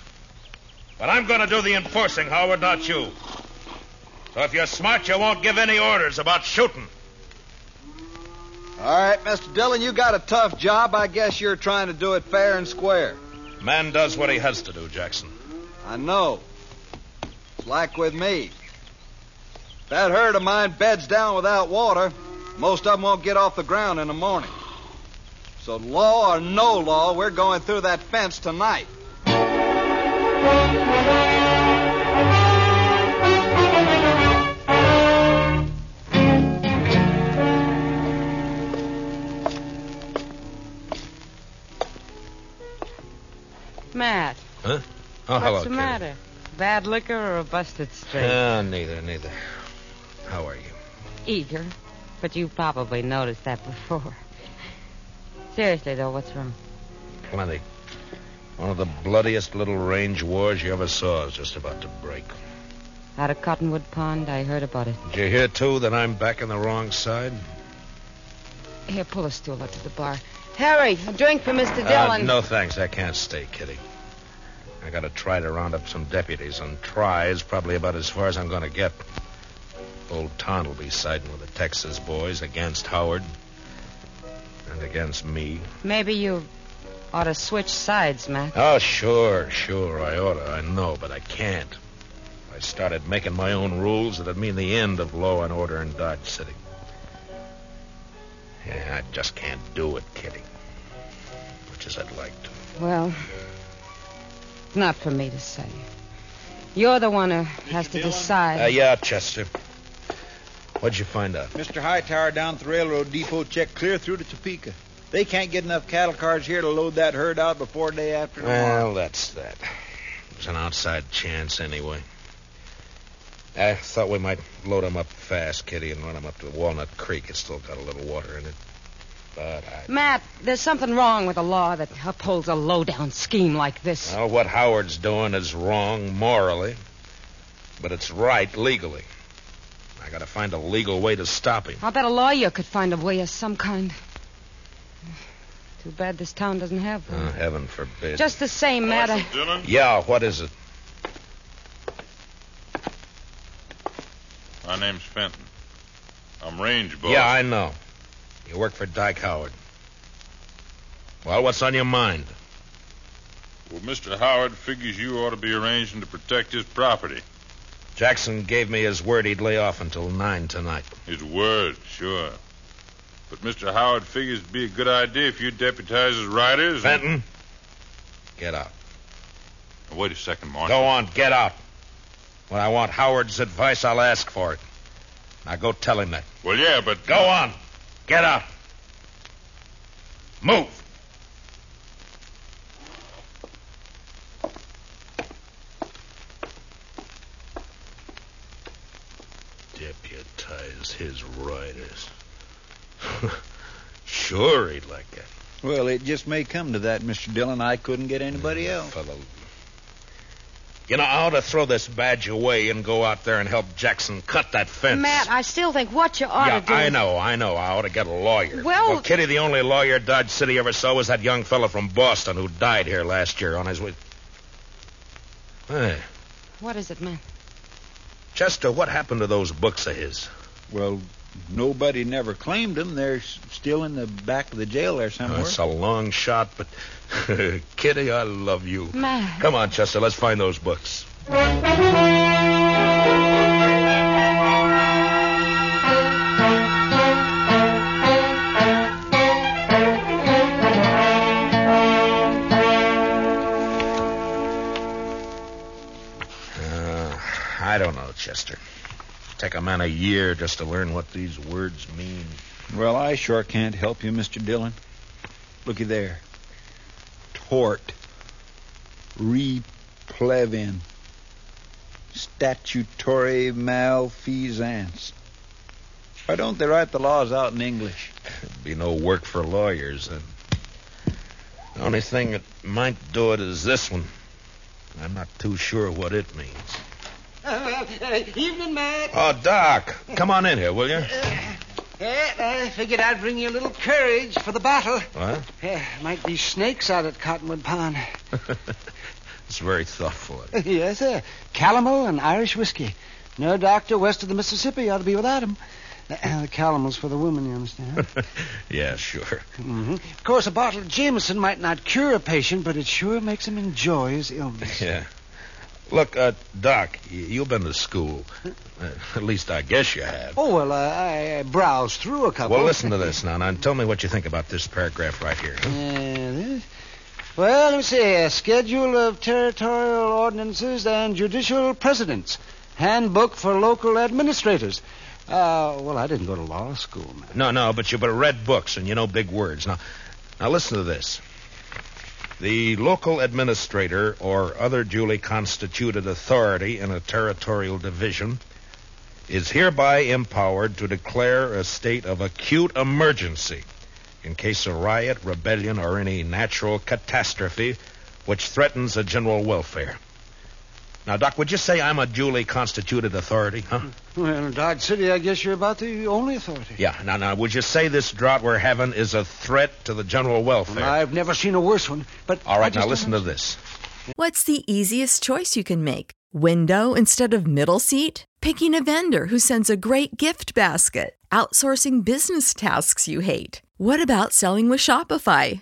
But 0.98 1.10
I'm 1.10 1.28
going 1.28 1.42
to 1.42 1.48
do 1.48 1.62
the 1.62 1.74
enforcing, 1.74 2.28
Howard, 2.28 2.62
not 2.62 2.88
you. 2.88 3.08
So 4.34 4.42
if 4.42 4.54
you're 4.54 4.66
smart, 4.66 5.06
you 5.10 5.20
won't 5.20 5.44
give 5.44 5.58
any 5.58 5.80
orders 5.80 6.18
about 6.18 6.46
shooting. 6.46 6.88
All 8.80 9.10
right, 9.10 9.20
Mr. 9.26 9.54
Dillon, 9.54 9.82
you 9.82 9.92
got 9.92 10.16
a 10.16 10.20
tough 10.20 10.58
job. 10.58 10.96
I 10.96 11.08
guess 11.08 11.42
you're 11.42 11.58
trying 11.58 11.88
to 11.88 11.94
do 11.94 12.14
it 12.14 12.24
fair 12.24 12.58
and 12.58 12.66
square. 12.66 13.16
Man 13.62 13.92
does 13.92 14.16
what 14.16 14.30
he 14.30 14.38
has 14.38 14.62
to 14.64 14.74
do, 14.74 14.88
Jackson. 14.88 15.30
I 15.86 15.98
know. 15.98 16.40
It's 17.58 17.68
like 17.68 17.98
with 17.98 18.14
me. 18.14 18.52
That 19.90 20.12
herd 20.12 20.36
of 20.36 20.42
mine 20.42 20.74
beds 20.78 21.06
down 21.06 21.36
without 21.36 21.68
water, 21.68 22.14
most 22.58 22.88
of 22.88 22.94
them 22.94 23.02
won't 23.02 23.24
get 23.24 23.36
off 23.36 23.58
the 23.58 23.64
ground 23.64 24.00
in 24.00 24.08
the 24.08 24.14
morning. 24.14 24.50
So, 25.66 25.78
law 25.78 26.36
or 26.36 26.40
no 26.40 26.78
law, 26.78 27.14
we're 27.16 27.32
going 27.32 27.60
through 27.60 27.82
that 27.82 28.00
fence 28.00 28.38
tonight. 28.38 28.86
Matt, 43.96 44.36
Huh? 44.62 44.80
Oh, 45.28 45.40
hello. 45.40 45.40
what's 45.40 45.40
hello, 45.40 45.58
the 45.64 45.64
Kitty. 45.64 45.76
matter? 45.76 46.16
Bad 46.60 46.86
liquor 46.86 47.16
or 47.16 47.40
a 47.40 47.44
busted 47.44 47.92
straight? 47.92 48.30
Uh, 48.30 48.62
neither, 48.62 49.02
neither. 49.02 49.32
How 50.28 50.46
are 50.46 50.56
you? 50.56 50.62
Eager, 51.26 51.66
but 52.22 52.36
you 52.36 52.50
probably 52.50 53.02
noticed 53.02 53.44
that 53.46 53.66
before. 53.66 54.16
Seriously, 55.56 55.96
though, 55.96 56.12
what's 56.12 56.36
wrong? 56.36 56.54
Plenty. 57.32 57.62
One 58.58 58.70
of 58.70 58.78
the 58.78 58.88
bloodiest 59.04 59.56
little 59.56 59.78
range 59.78 60.22
wars 60.24 60.62
you 60.62 60.72
ever 60.74 60.88
saw 60.88 61.26
is 61.26 61.34
just 61.34 61.56
about 61.56 61.82
to 61.82 61.88
break. 62.02 62.24
Out 63.18 63.30
of 63.30 63.42
Cottonwood 63.42 63.90
Pond, 63.92 64.30
I 64.30 64.44
heard 64.44 64.64
about 64.64 64.88
it. 64.88 64.96
Did 65.12 65.20
you 65.20 65.30
hear, 65.30 65.48
too, 65.48 65.80
that 65.80 65.94
I'm 65.94 66.16
back 66.16 66.44
on 66.44 66.50
the 66.50 66.58
wrong 66.58 66.92
side? 66.92 67.32
Here, 68.88 69.06
pull 69.06 69.26
a 69.26 69.32
stool 69.32 69.62
up 69.64 69.72
to 69.72 69.84
the 69.84 69.90
bar. 69.92 70.18
Harry, 70.58 70.98
a 71.08 71.14
drink 71.14 71.42
for 71.42 71.52
Mr. 71.52 71.86
Uh, 71.86 71.88
Dillon. 71.88 72.26
no, 72.26 72.42
thanks. 72.42 72.78
I 72.78 72.88
can't 72.88 73.16
stay, 73.16 73.48
Kitty. 73.52 73.78
I 74.86 74.90
gotta 74.90 75.10
try 75.10 75.40
to 75.40 75.52
round 75.52 75.74
up 75.74 75.88
some 75.88 76.04
deputies, 76.06 76.60
and 76.60 76.82
try 76.82 77.28
is 77.28 77.42
probably 77.42 77.76
about 77.76 77.96
as 77.96 78.10
far 78.10 78.28
as 78.28 78.38
I'm 78.38 78.48
gonna 78.48 78.70
get. 78.70 78.92
Old 80.12 80.38
Ton 80.38 80.68
will 80.68 80.76
be 80.76 80.90
siding 80.90 81.32
with 81.32 81.42
the 81.42 81.52
Texas 81.58 81.98
boys 81.98 82.42
against 82.42 82.86
Howard. 82.88 83.24
And 84.76 84.84
against 84.84 85.24
me. 85.24 85.60
Maybe 85.86 86.16
you 86.16 86.44
ought 87.14 87.24
to 87.26 87.34
switch 87.34 87.70
sides, 87.70 88.28
Matt. 88.28 88.54
Oh, 88.58 88.78
sure, 88.78 89.50
sure, 89.50 90.02
I 90.02 90.18
oughta. 90.18 90.52
I 90.52 90.62
know, 90.62 90.98
but 91.00 91.12
I 91.12 91.20
can't. 91.20 91.72
If 91.72 92.56
I 92.58 92.60
started 92.60 93.08
making 93.08 93.34
my 93.34 93.54
own 93.54 93.80
rules, 93.80 94.20
it'd 94.20 94.36
mean 94.36 94.58
the 94.58 94.76
end 94.76 95.00
of 95.00 95.14
law 95.14 95.44
and 95.44 95.54
order 95.54 95.82
in 95.82 95.94
Dodge 95.94 96.26
City. 96.26 96.52
Yeah, 98.68 99.02
I 99.02 99.14
just 99.14 99.36
can't 99.36 99.62
do 99.76 99.96
it, 99.96 100.04
Kitty. 100.14 100.42
Much 101.70 101.88
as 101.88 101.98
I'd 101.98 102.12
like 102.18 102.34
to. 102.44 102.50
Well, 102.82 103.14
not 104.76 104.96
for 104.96 105.12
me 105.12 105.30
to 105.30 105.40
say. 105.40 105.70
You're 106.76 107.00
the 107.00 107.10
one 107.10 107.32
who 107.32 107.44
has 107.72 107.88
to 107.90 108.02
decide. 108.02 108.62
Uh, 108.62 108.68
yeah, 108.68 108.98
Chester. 108.98 109.46
What'd 110.86 111.00
you 111.00 111.06
find 111.06 111.36
out? 111.36 111.50
Mr. 111.54 111.82
Hightower 111.82 112.30
down 112.30 112.54
at 112.54 112.60
the 112.60 112.70
railroad 112.70 113.12
depot 113.12 113.44
checked 113.44 113.74
clear 113.74 113.98
through 113.98 114.18
to 114.18 114.24
Topeka. 114.24 114.72
They 115.10 115.26
can't 115.26 115.50
get 115.50 115.64
enough 115.64 115.88
cattle 115.88 116.14
cars 116.14 116.46
here 116.46 116.62
to 116.62 116.70
load 116.70 116.94
that 116.94 117.16
herd 117.16 117.40
out 117.40 117.58
before 117.58 117.90
day 117.90 118.14
after 118.14 118.42
tomorrow. 118.42 118.84
Well, 118.84 118.94
that's 118.94 119.30
that. 119.30 119.56
It's 120.38 120.46
an 120.46 120.56
outside 120.56 121.10
chance 121.10 121.60
anyway. 121.60 122.02
I 123.58 123.74
thought 123.74 124.10
we 124.10 124.20
might 124.20 124.38
load 124.64 124.84
'em 124.84 124.96
up 124.96 125.08
fast, 125.08 125.66
Kitty, 125.66 125.92
and 125.92 126.04
run 126.04 126.18
'em 126.18 126.28
up 126.28 126.38
to 126.42 126.52
Walnut 126.52 126.96
Creek. 126.98 127.30
It's 127.30 127.40
still 127.40 127.58
got 127.58 127.78
a 127.78 127.82
little 127.82 128.04
water 128.04 128.38
in 128.38 128.46
it. 128.46 128.56
But 129.34 129.64
I. 129.64 129.92
Matt, 129.92 130.22
there's 130.44 130.62
something 130.62 130.94
wrong 130.94 131.26
with 131.26 131.38
a 131.38 131.42
law 131.42 131.76
that 131.76 131.90
upholds 132.06 132.48
a 132.48 132.54
low-down 132.54 133.10
scheme 133.10 133.56
like 133.56 133.82
this. 133.82 134.14
Well, 134.14 134.30
what 134.30 134.46
Howard's 134.46 134.98
doing 134.98 135.34
is 135.34 135.56
wrong 135.56 136.16
morally, 136.16 136.76
but 137.82 137.92
it's 137.92 138.12
right 138.12 138.56
legally. 138.56 139.02
I 140.06 140.10
gotta 140.10 140.28
find 140.28 140.54
a 140.54 140.58
legal 140.58 141.02
way 141.02 141.16
to 141.16 141.26
stop 141.26 141.68
him. 141.68 141.80
I'll 141.82 141.92
bet 141.92 142.06
a 142.06 142.10
lawyer 142.10 142.52
could 142.52 142.66
find 142.66 142.94
a 142.94 142.98
way 142.98 143.22
of 143.22 143.30
some 143.30 143.56
kind. 143.56 143.92
Too 145.84 145.92
bad 145.92 146.18
this 146.18 146.32
town 146.32 146.60
doesn't 146.60 146.80
have 146.80 147.10
one. 147.10 147.28
Oh, 147.28 147.32
heaven 147.32 147.68
forbid. 147.68 148.18
Just 148.18 148.40
the 148.40 148.48
same, 148.48 148.88
Matt. 148.88 149.10
I... 149.10 149.26
Dillon? 149.34 149.64
Yeah, 149.66 150.04
what 150.04 150.22
is 150.22 150.42
it? 150.42 150.50
My 154.68 154.80
name's 154.80 155.02
Fenton. 155.02 155.42
I'm 156.44 156.62
range 156.62 157.02
boss. 157.02 157.12
Yeah, 157.12 157.28
I 157.28 157.42
know. 157.42 157.72
You 158.50 158.60
work 158.60 158.74
for 158.74 158.86
Dyke 158.86 159.20
Howard. 159.20 159.52
Well, 161.26 161.42
what's 161.42 161.62
on 161.64 161.74
your 161.74 161.86
mind? 161.86 162.26
Well, 163.72 163.82
Mr. 163.82 164.18
Howard 164.18 164.54
figures 164.54 165.00
you 165.00 165.18
ought 165.20 165.32
to 165.32 165.36
be 165.36 165.52
arranging 165.52 166.02
to 166.02 166.08
protect 166.08 166.52
his 166.52 166.64
property. 166.64 167.22
Jackson 167.96 168.44
gave 168.44 168.70
me 168.70 168.84
his 168.84 169.02
word 169.02 169.26
he'd 169.26 169.42
lay 169.42 169.58
off 169.58 169.80
until 169.82 170.10
nine 170.10 170.48
tonight. 170.48 170.84
His 171.06 171.24
word, 171.24 171.78
sure. 171.88 172.32
But 173.30 173.40
Mr. 173.42 173.74
Howard 173.74 174.04
figures 174.04 174.40
it'd 174.40 174.52
be 174.52 174.66
a 174.66 174.70
good 174.70 174.88
idea 174.88 175.28
if 175.28 175.42
you 175.42 175.52
deputize 175.52 176.16
his 176.16 176.26
riders. 176.26 176.84
and- 176.86 177.24
get 178.38 178.54
out. 178.54 178.72
Wait 179.94 180.12
a 180.12 180.16
second, 180.16 180.50
Marshal. 180.50 180.78
Go 180.78 180.84
on, 180.84 181.08
get 181.14 181.32
out. 181.32 181.54
When 182.50 182.62
I 182.62 182.68
want 182.68 182.92
Howard's 182.92 183.40
advice, 183.40 183.86
I'll 183.86 184.02
ask 184.02 184.30
for 184.30 184.54
it. 184.54 184.60
Now 185.46 185.56
go 185.56 185.72
tell 185.72 186.00
him 186.00 186.12
that. 186.12 186.24
Well, 186.44 186.58
yeah, 186.58 186.82
but. 186.84 187.06
Go 187.06 187.18
on. 187.18 187.52
Get 188.08 188.24
out. 188.24 188.44
Move. 190.42 190.68
Deputize 200.86 200.92
his 200.94 201.24
riders. 201.24 202.10
sure, 204.06 204.70
he'd 204.70 204.86
like 204.86 205.10
that. 205.12 205.26
Well, 205.64 205.88
it 205.88 206.04
just 206.04 206.28
may 206.28 206.44
come 206.44 206.74
to 206.74 206.80
that, 206.80 207.02
Mr. 207.02 207.34
Dillon. 207.34 207.62
I 207.62 207.78
couldn't 207.78 208.08
get 208.08 208.22
anybody 208.22 208.68
else. 208.68 208.92
Fellow. 208.94 209.18
You 210.88 210.98
know, 210.98 211.04
I 211.04 211.26
ought 211.26 211.32
to 211.32 211.42
throw 211.42 211.66
this 211.66 211.88
badge 211.88 212.28
away 212.28 212.70
and 212.70 212.86
go 212.86 213.04
out 213.04 213.24
there 213.24 213.40
and 213.40 213.50
help 213.50 213.76
Jackson 213.76 214.22
cut 214.22 214.52
that 214.52 214.70
fence. 214.70 215.02
Matt, 215.02 215.32
I 215.32 215.42
still 215.42 215.74
think 215.74 215.92
what 215.92 216.20
you 216.20 216.28
ought 216.28 216.48
yeah, 216.48 216.60
to 216.60 216.66
do. 216.68 216.74
I 216.74 216.90
know, 216.90 217.18
I 217.18 217.36
know. 217.38 217.56
I 217.56 217.70
ought 217.70 217.84
to 217.84 217.90
get 217.90 218.06
a 218.06 218.12
lawyer. 218.12 218.62
Well- 218.64 219.02
Kitty, 219.02 219.26
the 219.26 219.40
only 219.40 219.64
lawyer 219.64 219.98
Dodge 219.98 220.30
City 220.30 220.60
ever 220.60 220.74
saw 220.74 220.94
was 220.94 221.08
that 221.08 221.22
young 221.22 221.44
fellow 221.44 221.68
from 221.68 221.88
Boston 221.88 222.36
who 222.38 222.48
died 222.48 222.86
here 222.86 223.04
last 223.04 223.42
year 223.42 223.58
on 223.58 223.66
his 223.66 223.82
way. 223.82 223.96
Hey, 225.68 225.98
What 226.60 226.76
is 226.76 226.92
it, 226.92 227.02
Matt? 227.02 227.18
Chester, 228.36 228.72
what 228.72 228.88
happened 228.88 229.22
to 229.22 229.28
those 229.28 229.52
books 229.52 229.88
of 229.88 229.96
his? 229.96 230.30
Well, 230.72 231.00
nobody 231.50 232.04
never 232.04 232.34
claimed 232.34 232.76
them. 232.76 232.96
They're 232.96 233.22
still 233.22 233.84
in 233.84 233.96
the 233.96 234.08
back 234.08 234.52
of 234.52 234.58
the 234.58 234.66
jail 234.66 234.98
there 234.98 235.10
somewhere. 235.10 235.40
That's 235.40 235.58
a 235.58 235.66
long 235.66 236.12
shot, 236.12 236.50
but 236.58 236.68
Kitty, 237.76 238.12
I 238.12 238.24
love 238.24 238.66
you. 238.68 238.90
Matt. 238.94 239.42
Come 239.42 239.56
on, 239.56 239.70
Chester, 239.70 240.00
let's 240.00 240.16
find 240.16 240.40
those 240.40 240.58
books. 240.58 241.06
Uh, 256.58 257.20
I 257.62 257.78
don't 257.78 257.96
know, 257.96 258.12
Chester. 258.16 258.58
Take 259.38 259.56
a 259.56 259.62
man 259.62 259.82
a 259.82 259.86
year 259.86 260.34
just 260.34 260.60
to 260.60 260.66
learn 260.66 260.94
what 260.94 261.12
these 261.12 261.38
words 261.38 261.88
mean. 261.98 262.26
Well, 262.76 262.96
I 262.96 263.16
sure 263.16 263.44
can't 263.44 263.76
help 263.76 264.04
you, 264.04 264.12
Mr. 264.12 264.44
Dillon. 264.44 264.74
Looky 265.66 265.84
there. 265.84 266.20
Tort. 267.34 267.94
Replevin. 269.18 270.76
Statutory 272.14 273.52
malfeasance. 273.52 275.12
Why 276.26 276.36
don't 276.36 276.58
they 276.58 276.66
write 276.66 276.92
the 276.92 277.00
laws 277.00 277.32
out 277.32 277.54
in 277.54 277.62
English? 277.62 278.12
It'd 278.42 278.64
be 278.64 278.74
no 278.74 278.94
work 278.94 279.26
for 279.26 279.44
lawyers 279.44 280.08
then. 280.08 280.22
The 281.76 281.84
only 281.84 282.02
thing 282.02 282.32
that 282.32 282.42
might 282.64 282.96
do 283.12 283.34
it 283.34 283.42
is 283.42 283.64
this 283.64 283.92
one. 283.92 284.06
I'm 285.02 285.14
not 285.14 285.28
too 285.40 285.58
sure 285.58 285.92
what 285.92 286.14
it 286.14 286.36
means. 286.36 286.78
Uh, 287.46 287.86
uh, 288.02 288.20
evening, 288.36 288.74
Matt. 288.74 289.12
Oh, 289.14 289.40
Doc, 289.44 289.96
come 290.16 290.32
on 290.32 290.46
in 290.48 290.58
here, 290.58 290.74
will 290.74 290.90
you? 290.90 291.04
Yeah, 292.00 292.34
I 292.40 292.70
figured 292.70 293.00
I'd 293.00 293.22
bring 293.22 293.38
you 293.38 293.50
a 293.50 293.52
little 293.52 293.70
courage 293.70 294.36
for 294.40 294.52
the 294.52 294.60
battle. 294.60 295.00
What? 295.14 295.42
Yeah, 295.62 295.82
might 296.02 296.26
be 296.26 296.38
snakes 296.38 296.90
out 296.90 297.06
at 297.06 297.20
Cottonwood 297.20 297.64
Pond. 297.64 297.98
it's 299.48 299.60
very 299.60 299.86
thoughtful. 299.86 300.44
yes, 300.66 301.00
sir. 301.00 301.22
Calomel 301.54 302.08
and 302.10 302.20
Irish 302.20 302.56
whiskey. 302.58 302.96
No 303.38 303.58
doctor 303.58 303.98
west 303.98 304.24
of 304.24 304.30
the 304.30 304.36
Mississippi 304.36 304.90
ought 304.90 304.98
to 304.98 305.04
be 305.04 305.16
without 305.16 305.44
'em. 305.44 305.56
Uh, 306.10 306.42
the 306.42 306.48
calomel's 306.48 306.96
for 306.98 307.08
the 307.10 307.18
women, 307.18 307.48
you 307.48 307.56
understand? 307.56 308.06
yeah, 308.70 308.96
sure. 308.96 309.42
hmm 309.58 309.94
Of 309.94 310.24
course, 310.24 310.46
a 310.48 310.52
bottle 310.52 310.82
of 310.82 310.88
Jameson 310.88 311.38
might 311.40 311.60
not 311.60 311.84
cure 311.84 312.14
a 312.14 312.20
patient, 312.20 312.64
but 312.64 312.76
it 312.78 312.86
sure 312.88 313.20
makes 313.22 313.48
him 313.48 313.58
enjoy 313.58 314.12
his 314.12 314.32
illness. 314.32 314.82
Yeah. 314.86 315.04
Look, 315.92 316.18
uh, 316.18 316.32
Doc, 316.60 316.98
y- 317.12 317.18
you've 317.18 317.48
been 317.50 317.64
to 317.64 317.74
school. 317.74 318.26
Uh, 318.46 318.90
at 319.16 319.24
least 319.24 319.52
I 319.52 319.62
guess 319.62 319.96
you 319.96 320.04
have. 320.04 320.34
Oh, 320.38 320.54
well, 320.56 320.72
uh, 320.72 320.76
I, 320.76 321.40
I 321.40 321.44
browsed 321.44 322.00
through 322.02 322.26
a 322.26 322.32
couple. 322.32 322.58
Well, 322.58 322.66
listen 322.66 322.90
to 322.92 322.98
this 322.98 323.24
now, 323.24 323.38
now, 323.38 323.48
and 323.50 323.62
tell 323.62 323.76
me 323.76 323.86
what 323.86 324.04
you 324.04 324.10
think 324.10 324.26
about 324.26 324.50
this 324.50 324.68
paragraph 324.68 325.22
right 325.22 325.38
here. 325.38 325.56
huh? 325.60 325.70
Uh, 325.70 326.60
well, 327.38 327.72
let 327.72 327.78
me 327.78 327.84
see. 327.84 328.14
A 328.16 328.30
schedule 328.30 328.98
of 328.98 329.20
territorial 329.20 330.12
ordinances 330.12 330.88
and 330.88 331.16
judicial 331.16 331.74
precedents. 331.74 332.38
Handbook 332.76 333.36
for 333.36 333.60
local 333.60 333.98
administrators. 333.98 334.82
Uh, 335.28 335.78
well, 335.82 335.98
I 335.98 336.08
didn't 336.08 336.28
go 336.28 336.36
to 336.36 336.42
law 336.42 336.74
school, 336.76 337.14
man. 337.20 337.30
No, 337.36 337.52
no, 337.52 337.74
but 337.74 337.92
you've 337.92 338.02
read 338.02 338.46
books 338.46 338.78
and 338.78 338.88
you 338.88 338.96
know 338.96 339.08
big 339.08 339.30
words. 339.30 339.66
Now, 339.66 339.78
now 340.40 340.50
listen 340.50 340.78
to 340.78 340.84
this. 340.84 341.20
The 342.42 342.76
local 342.76 343.22
administrator 343.22 344.18
or 344.20 344.58
other 344.60 344.84
duly 344.84 345.18
constituted 345.18 346.06
authority 346.06 346.80
in 346.80 346.92
a 346.92 347.00
territorial 347.00 347.78
division 347.78 348.40
is 349.30 349.52
hereby 349.52 350.00
empowered 350.00 350.78
to 350.78 350.88
declare 350.88 351.54
a 351.54 351.64
state 351.64 352.06
of 352.06 352.20
acute 352.20 352.76
emergency 352.76 353.64
in 354.24 354.36
case 354.36 354.66
of 354.68 354.76
riot, 354.76 355.18
rebellion, 355.24 355.80
or 355.80 355.98
any 355.98 356.24
natural 356.24 356.80
catastrophe 356.80 357.78
which 358.26 358.48
threatens 358.48 358.96
the 358.96 359.04
general 359.04 359.44
welfare. 359.44 359.98
Now, 361.08 361.18
Doc, 361.18 361.38
would 361.38 361.52
you 361.52 361.58
say 361.58 361.80
I'm 361.82 362.00
a 362.00 362.08
duly 362.08 362.46
constituted 362.46 363.14
authority, 363.14 363.62
huh? 363.62 363.82
Well, 364.18 364.46
in 364.46 364.52
Dodge 364.54 364.82
City, 364.82 365.12
I 365.12 365.20
guess 365.20 365.44
you're 365.44 365.54
about 365.54 365.78
the 365.78 366.08
only 366.08 366.36
authority. 366.36 366.76
Yeah. 366.80 367.00
Now, 367.06 367.18
now, 367.18 367.36
would 367.36 367.54
you 367.54 367.62
say 367.62 367.88
this 367.90 368.12
drought 368.12 368.42
we're 368.42 368.58
having 368.58 368.92
is 368.94 369.14
a 369.14 369.24
threat 369.24 369.86
to 369.86 369.94
the 369.94 370.04
general 370.04 370.44
welfare? 370.44 370.84
I've 370.84 371.14
never 371.14 371.36
seen 371.36 371.54
a 371.54 371.62
worse 371.62 371.90
one, 371.90 372.06
but 372.26 372.40
all 372.48 372.60
right, 372.60 372.68
I 372.68 372.70
just 372.70 372.86
now 372.88 372.90
listen 372.90 373.12
to 373.12 373.20
this. 373.20 373.58
What's 374.16 374.44
the 374.44 374.64
easiest 374.72 375.22
choice 375.22 375.56
you 375.56 375.64
can 375.64 375.84
make? 375.84 376.12
Window 376.34 376.96
instead 376.96 377.34
of 377.34 377.46
middle 377.46 377.80
seat? 377.80 378.26
Picking 378.42 378.76
a 378.76 378.84
vendor 378.84 379.28
who 379.28 379.40
sends 379.40 379.70
a 379.70 379.78
great 379.78 380.18
gift 380.18 380.54
basket? 380.54 381.16
Outsourcing 381.32 382.04
business 382.04 382.54
tasks 382.54 383.08
you 383.08 383.20
hate? 383.20 383.62
What 383.78 384.02
about 384.02 384.34
selling 384.34 384.70
with 384.70 384.80
Shopify? 384.80 385.62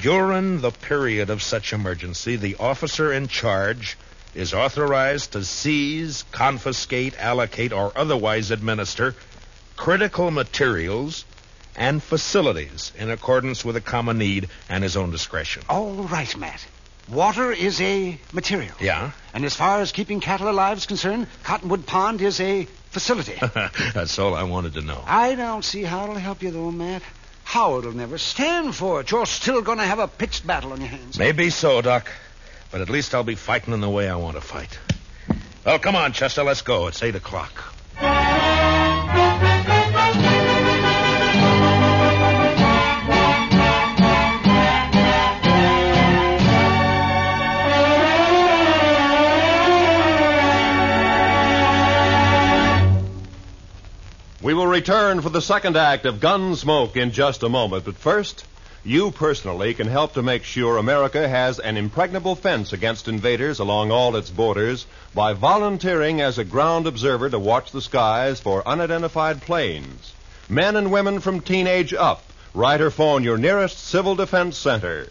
During 0.00 0.60
the 0.60 0.70
period 0.70 1.30
of 1.30 1.42
such 1.42 1.72
emergency, 1.72 2.36
the 2.36 2.56
officer 2.56 3.12
in 3.12 3.28
charge 3.28 3.96
is 4.34 4.52
authorized 4.52 5.32
to 5.32 5.44
seize, 5.44 6.24
confiscate, 6.30 7.14
allocate, 7.18 7.72
or 7.72 7.92
otherwise 7.96 8.50
administer 8.50 9.14
critical 9.76 10.30
materials 10.30 11.24
and 11.74 12.02
facilities 12.02 12.92
in 12.98 13.10
accordance 13.10 13.64
with 13.64 13.76
a 13.76 13.80
common 13.80 14.18
need 14.18 14.48
and 14.68 14.82
his 14.82 14.96
own 14.96 15.10
discretion. 15.10 15.62
All 15.68 15.92
right, 15.92 16.36
Matt. 16.36 16.66
Water 17.08 17.52
is 17.52 17.80
a 17.80 18.18
material. 18.32 18.74
Yeah? 18.80 19.12
And 19.32 19.44
as 19.44 19.54
far 19.54 19.80
as 19.80 19.92
keeping 19.92 20.20
cattle 20.20 20.50
alive 20.50 20.78
is 20.78 20.86
concerned, 20.86 21.28
Cottonwood 21.44 21.86
Pond 21.86 22.20
is 22.20 22.40
a 22.40 22.64
facility. 22.90 23.34
That's 23.94 24.18
all 24.18 24.34
I 24.34 24.42
wanted 24.42 24.74
to 24.74 24.80
know. 24.80 25.02
I 25.06 25.36
don't 25.36 25.64
see 25.64 25.82
how 25.82 26.04
it'll 26.04 26.16
help 26.16 26.42
you, 26.42 26.50
though, 26.50 26.72
Matt. 26.72 27.02
Howard'll 27.56 27.92
never 27.92 28.18
stand 28.18 28.74
for 28.74 29.00
it. 29.00 29.10
You're 29.10 29.24
still 29.24 29.62
going 29.62 29.78
to 29.78 29.84
have 29.84 29.98
a 29.98 30.06
pitched 30.06 30.46
battle 30.46 30.74
on 30.74 30.80
your 30.82 30.90
hands. 30.90 31.18
Maybe 31.18 31.48
so, 31.48 31.80
Doc. 31.80 32.12
But 32.70 32.82
at 32.82 32.90
least 32.90 33.14
I'll 33.14 33.24
be 33.24 33.34
fighting 33.34 33.72
in 33.72 33.80
the 33.80 33.88
way 33.88 34.10
I 34.10 34.16
want 34.16 34.36
to 34.36 34.42
fight. 34.42 34.78
Well, 35.64 35.78
come 35.78 35.96
on, 35.96 36.12
Chester. 36.12 36.44
Let's 36.44 36.60
go. 36.60 36.86
It's 36.88 37.02
8 37.02 37.14
o'clock. 37.14 37.72
Return 54.76 55.22
for 55.22 55.30
the 55.30 55.40
second 55.40 55.74
act 55.74 56.04
of 56.04 56.20
Gunsmoke 56.20 56.96
in 56.96 57.10
just 57.10 57.42
a 57.42 57.48
moment. 57.48 57.86
But 57.86 57.96
first, 57.96 58.44
you 58.84 59.10
personally 59.10 59.72
can 59.72 59.86
help 59.86 60.12
to 60.12 60.22
make 60.22 60.44
sure 60.44 60.76
America 60.76 61.26
has 61.26 61.58
an 61.58 61.78
impregnable 61.78 62.34
fence 62.36 62.74
against 62.74 63.08
invaders 63.08 63.58
along 63.58 63.90
all 63.90 64.16
its 64.16 64.28
borders 64.28 64.84
by 65.14 65.32
volunteering 65.32 66.20
as 66.20 66.36
a 66.36 66.44
ground 66.44 66.86
observer 66.86 67.30
to 67.30 67.38
watch 67.38 67.72
the 67.72 67.80
skies 67.80 68.38
for 68.38 68.68
unidentified 68.68 69.40
planes. 69.40 70.12
Men 70.46 70.76
and 70.76 70.92
women 70.92 71.20
from 71.20 71.40
teenage 71.40 71.94
up, 71.94 72.22
write 72.52 72.82
or 72.82 72.90
phone 72.90 73.24
your 73.24 73.38
nearest 73.38 73.78
Civil 73.78 74.14
Defense 74.14 74.58
Center. 74.58 75.08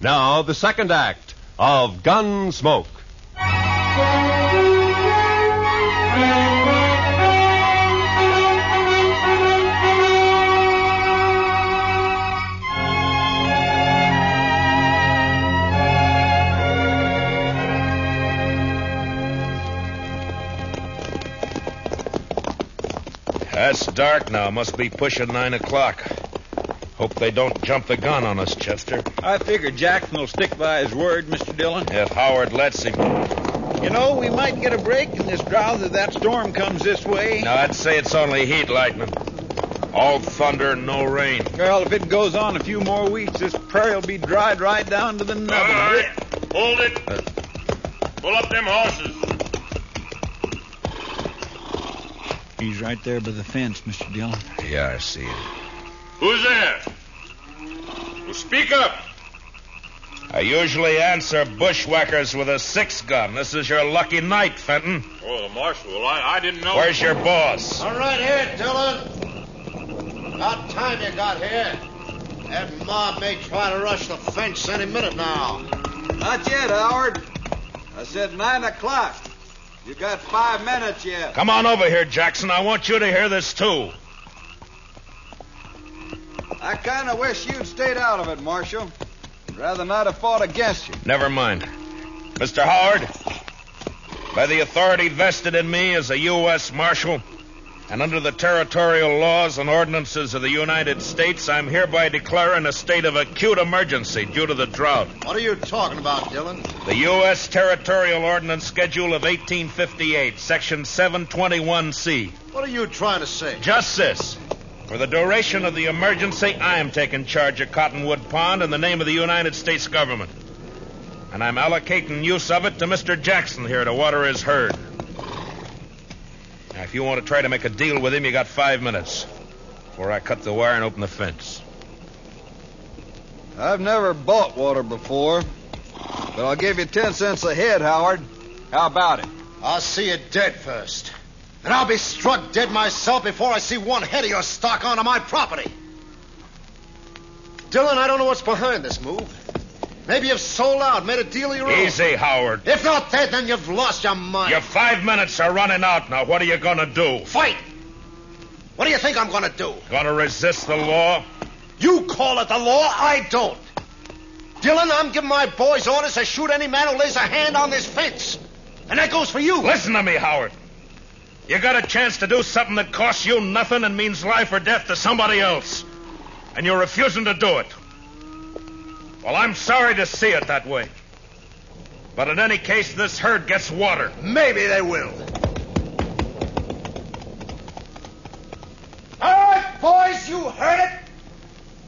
Now, 0.00 0.40
the 0.40 0.54
second 0.54 0.90
act 0.90 1.34
of 1.58 2.02
Gunsmoke. 2.02 2.93
Dark 24.18 24.30
now. 24.30 24.48
Must 24.48 24.76
be 24.76 24.90
pushing 24.90 25.32
9 25.32 25.54
o'clock. 25.54 26.00
Hope 26.96 27.16
they 27.16 27.32
don't 27.32 27.60
jump 27.62 27.86
the 27.86 27.96
gun 27.96 28.22
on 28.22 28.38
us, 28.38 28.54
Chester. 28.54 29.02
I 29.20 29.38
figure 29.38 29.72
Jackson 29.72 30.18
will 30.18 30.28
stick 30.28 30.56
by 30.56 30.84
his 30.84 30.94
word, 30.94 31.26
Mr. 31.26 31.56
Dillon. 31.56 31.86
If 31.90 32.10
Howard 32.10 32.52
lets 32.52 32.84
him. 32.84 32.94
You 33.82 33.90
know, 33.90 34.14
we 34.14 34.30
might 34.30 34.60
get 34.60 34.72
a 34.72 34.78
break 34.78 35.10
in 35.10 35.26
this 35.26 35.42
drought 35.42 35.82
if 35.82 35.90
that 35.92 36.12
storm 36.12 36.52
comes 36.52 36.82
this 36.82 37.04
way. 37.04 37.40
Now, 37.42 37.56
I'd 37.56 37.74
say 37.74 37.98
it's 37.98 38.14
only 38.14 38.46
heat 38.46 38.68
lightning. 38.68 39.12
All 39.92 40.20
thunder, 40.20 40.70
and 40.70 40.86
no 40.86 41.02
rain. 41.04 41.42
Well, 41.58 41.82
if 41.82 41.92
it 41.92 42.08
goes 42.08 42.36
on 42.36 42.56
a 42.56 42.60
few 42.62 42.80
more 42.80 43.10
weeks, 43.10 43.40
this 43.40 43.54
prairie 43.68 43.96
will 43.96 44.02
be 44.02 44.18
dried 44.18 44.60
right 44.60 44.88
down 44.88 45.18
to 45.18 45.24
the 45.24 45.34
nubbin. 45.34 45.54
All 45.54 45.92
right. 45.92 46.12
Hold 46.52 46.80
it. 46.80 47.08
Uh. 47.08 47.20
Pull 48.18 48.36
up 48.36 48.48
them 48.48 48.64
horses. 48.64 49.13
He's 52.74 52.82
right 52.82 53.00
there 53.04 53.20
by 53.20 53.30
the 53.30 53.44
fence, 53.44 53.82
Mr. 53.82 54.12
Dillon. 54.12 54.36
Yeah, 54.68 54.94
I 54.96 54.98
see 54.98 55.22
it. 55.22 55.36
Who's 56.18 56.42
there? 56.42 56.80
Well, 58.24 58.34
speak 58.34 58.72
up. 58.72 58.96
I 60.32 60.40
usually 60.40 61.00
answer 61.00 61.44
bushwhackers 61.44 62.34
with 62.34 62.48
a 62.48 62.58
six 62.58 63.00
gun. 63.02 63.36
This 63.36 63.54
is 63.54 63.68
your 63.68 63.84
lucky 63.84 64.20
night, 64.20 64.58
Fenton. 64.58 65.04
Oh, 65.24 65.42
the 65.46 65.54
marshal. 65.54 65.92
Well, 65.92 66.04
I, 66.04 66.38
I 66.38 66.40
didn't 66.40 66.62
know. 66.62 66.74
Where's 66.74 67.00
your 67.00 67.14
boss? 67.14 67.80
All 67.80 67.96
right 67.96 68.18
here, 68.18 68.56
Dillon. 68.56 70.34
About 70.34 70.68
time 70.70 71.00
you 71.00 71.14
got 71.14 71.36
here. 71.36 71.78
That 72.48 72.84
mob 72.84 73.20
may 73.20 73.36
try 73.36 73.70
to 73.72 73.84
rush 73.84 74.08
the 74.08 74.16
fence 74.16 74.68
any 74.68 74.86
minute 74.86 75.14
now. 75.14 75.60
Not 76.16 76.44
yet, 76.50 76.70
Howard. 76.70 77.22
I 77.96 78.02
said 78.02 78.36
nine 78.36 78.64
o'clock. 78.64 79.14
You 79.86 79.94
got 79.94 80.18
five 80.20 80.64
minutes 80.64 81.04
yet. 81.04 81.34
Come 81.34 81.50
on 81.50 81.66
over 81.66 81.88
here, 81.88 82.06
Jackson. 82.06 82.50
I 82.50 82.60
want 82.62 82.88
you 82.88 82.98
to 82.98 83.06
hear 83.06 83.28
this, 83.28 83.52
too. 83.52 83.90
I 86.62 86.76
kind 86.76 87.10
of 87.10 87.18
wish 87.18 87.46
you'd 87.46 87.66
stayed 87.66 87.98
out 87.98 88.18
of 88.18 88.28
it, 88.28 88.42
Marshal. 88.42 88.90
I'd 89.48 89.56
rather 89.58 89.84
not 89.84 90.06
have 90.06 90.16
fought 90.16 90.40
against 90.40 90.88
you. 90.88 90.94
Never 91.04 91.28
mind. 91.28 91.62
Mr. 92.34 92.64
Howard, 92.64 93.06
by 94.34 94.46
the 94.46 94.60
authority 94.60 95.08
vested 95.08 95.54
in 95.54 95.70
me 95.70 95.94
as 95.94 96.10
a 96.10 96.18
U.S. 96.18 96.72
Marshal, 96.72 97.20
and 97.90 98.00
under 98.00 98.18
the 98.18 98.32
territorial 98.32 99.18
laws 99.18 99.58
and 99.58 99.68
ordinances 99.68 100.34
of 100.34 100.42
the 100.42 100.50
United 100.50 101.02
States, 101.02 101.48
I'm 101.48 101.68
hereby 101.68 102.08
declaring 102.08 102.66
a 102.66 102.72
state 102.72 103.04
of 103.04 103.16
acute 103.16 103.58
emergency 103.58 104.24
due 104.24 104.46
to 104.46 104.54
the 104.54 104.66
drought. 104.66 105.08
What 105.24 105.36
are 105.36 105.40
you 105.40 105.54
talking 105.54 105.98
about, 105.98 106.30
Dillon? 106.30 106.62
The 106.86 106.96
U.S. 106.96 107.46
Territorial 107.48 108.24
Ordinance 108.24 108.64
Schedule 108.64 109.14
of 109.14 109.22
1858, 109.22 110.38
Section 110.38 110.82
721C. 110.82 112.30
What 112.52 112.64
are 112.64 112.68
you 112.68 112.86
trying 112.86 113.20
to 113.20 113.26
say? 113.26 113.58
Just 113.60 113.96
this. 113.96 114.38
For 114.86 114.98
the 114.98 115.06
duration 115.06 115.64
of 115.64 115.74
the 115.74 115.86
emergency, 115.86 116.54
I 116.54 116.78
am 116.78 116.90
taking 116.90 117.24
charge 117.24 117.60
of 117.60 117.70
Cottonwood 117.70 118.28
Pond 118.28 118.62
in 118.62 118.70
the 118.70 118.78
name 118.78 119.00
of 119.00 119.06
the 119.06 119.12
United 119.12 119.54
States 119.54 119.88
government. 119.88 120.30
And 121.32 121.42
I'm 121.42 121.56
allocating 121.56 122.24
use 122.24 122.50
of 122.50 122.64
it 122.64 122.78
to 122.78 122.86
Mr. 122.86 123.20
Jackson 123.20 123.66
here 123.66 123.84
to 123.84 123.92
water 123.92 124.24
his 124.24 124.42
herd. 124.42 124.76
Now, 126.74 126.82
if 126.82 126.94
you 126.94 127.04
want 127.04 127.20
to 127.20 127.26
try 127.26 127.40
to 127.40 127.48
make 127.48 127.64
a 127.64 127.68
deal 127.68 128.00
with 128.00 128.12
him, 128.14 128.24
you 128.24 128.32
got 128.32 128.48
five 128.48 128.82
minutes 128.82 129.26
before 129.86 130.10
I 130.10 130.18
cut 130.20 130.42
the 130.42 130.52
wire 130.52 130.72
and 130.72 130.82
open 130.82 131.00
the 131.00 131.08
fence. 131.08 131.62
I've 133.56 133.80
never 133.80 134.12
bought 134.12 134.56
water 134.56 134.82
before, 134.82 135.42
but 136.34 136.44
I'll 136.44 136.56
give 136.56 136.80
you 136.80 136.86
ten 136.86 137.12
cents 137.12 137.44
a 137.44 137.54
head, 137.54 137.80
Howard. 137.80 138.20
How 138.72 138.88
about 138.88 139.20
it? 139.20 139.26
I'll 139.62 139.80
see 139.80 140.10
you 140.10 140.18
dead 140.32 140.56
first. 140.56 141.12
And 141.62 141.72
I'll 141.72 141.86
be 141.86 141.96
struck 141.96 142.52
dead 142.52 142.72
myself 142.72 143.22
before 143.22 143.52
I 143.52 143.58
see 143.58 143.78
one 143.78 144.02
head 144.02 144.24
of 144.24 144.30
your 144.30 144.42
stock 144.42 144.84
onto 144.84 145.04
my 145.04 145.20
property. 145.20 145.70
Dillon, 147.70 147.98
I 147.98 148.06
don't 148.08 148.18
know 148.18 148.26
what's 148.26 148.42
behind 148.42 148.84
this 148.84 149.00
move. 149.00 149.53
Maybe 150.06 150.28
you've 150.28 150.40
sold 150.40 150.82
out, 150.82 151.06
made 151.06 151.18
a 151.18 151.24
deal 151.24 151.50
of 151.52 151.56
your 151.56 151.70
own. 151.70 151.78
Easy, 151.78 152.14
Howard. 152.14 152.66
If 152.66 152.84
not 152.84 153.10
that, 153.12 153.30
then 153.30 153.48
you've 153.48 153.68
lost 153.68 154.04
your 154.04 154.14
mind. 154.14 154.50
Your 154.50 154.60
five 154.60 155.02
minutes 155.02 155.40
are 155.40 155.52
running 155.52 155.82
out 155.82 156.10
now. 156.10 156.24
What 156.24 156.42
are 156.42 156.44
you 156.44 156.58
going 156.58 156.78
to 156.78 156.86
do? 156.86 157.24
Fight! 157.24 157.56
What 158.76 158.84
do 158.84 158.90
you 158.90 158.98
think 158.98 159.16
I'm 159.16 159.30
going 159.30 159.44
to 159.44 159.56
do? 159.56 159.74
Going 159.88 160.04
to 160.04 160.12
resist 160.12 160.66
the 160.66 160.76
law? 160.76 161.24
You 161.78 162.02
call 162.02 162.38
it 162.40 162.48
the 162.48 162.58
law, 162.58 162.92
I 162.94 163.26
don't. 163.30 163.58
Dillon, 164.60 164.90
I'm 164.92 165.12
giving 165.12 165.28
my 165.28 165.46
boys 165.46 165.86
orders 165.86 166.14
to 166.14 166.24
shoot 166.24 166.50
any 166.50 166.66
man 166.66 166.88
who 166.88 166.98
lays 166.98 167.16
a 167.16 167.20
hand 167.20 167.56
on 167.56 167.70
this 167.70 167.86
fence. 167.86 168.38
And 168.88 168.98
that 168.98 169.10
goes 169.10 169.30
for 169.30 169.40
you. 169.40 169.62
Listen 169.62 169.94
to 169.94 170.02
me, 170.02 170.14
Howard. 170.14 170.52
You 171.48 171.58
got 171.58 171.76
a 171.76 171.86
chance 171.86 172.18
to 172.18 172.26
do 172.26 172.42
something 172.42 172.76
that 172.76 172.92
costs 172.92 173.26
you 173.26 173.40
nothing 173.40 173.84
and 173.84 173.96
means 173.96 174.24
life 174.24 174.52
or 174.52 174.60
death 174.60 174.86
to 174.86 174.96
somebody 174.96 175.40
else. 175.40 175.84
And 176.56 176.64
you're 176.64 176.78
refusing 176.78 177.24
to 177.26 177.34
do 177.34 177.58
it. 177.58 177.66
Well, 179.24 179.36
I'm 179.36 179.54
sorry 179.54 179.94
to 179.94 180.04
see 180.04 180.28
it 180.28 180.48
that 180.48 180.66
way. 180.66 180.86
But 182.14 182.28
in 182.28 182.38
any 182.38 182.58
case, 182.58 182.92
this 182.92 183.18
herd 183.18 183.46
gets 183.46 183.70
water. 183.70 184.12
Maybe 184.22 184.66
they 184.66 184.82
will. 184.82 185.12
All 189.22 189.32
right, 189.32 189.76
boys, 189.80 190.28
you 190.28 190.40
heard 190.50 190.80
it. 190.80 191.00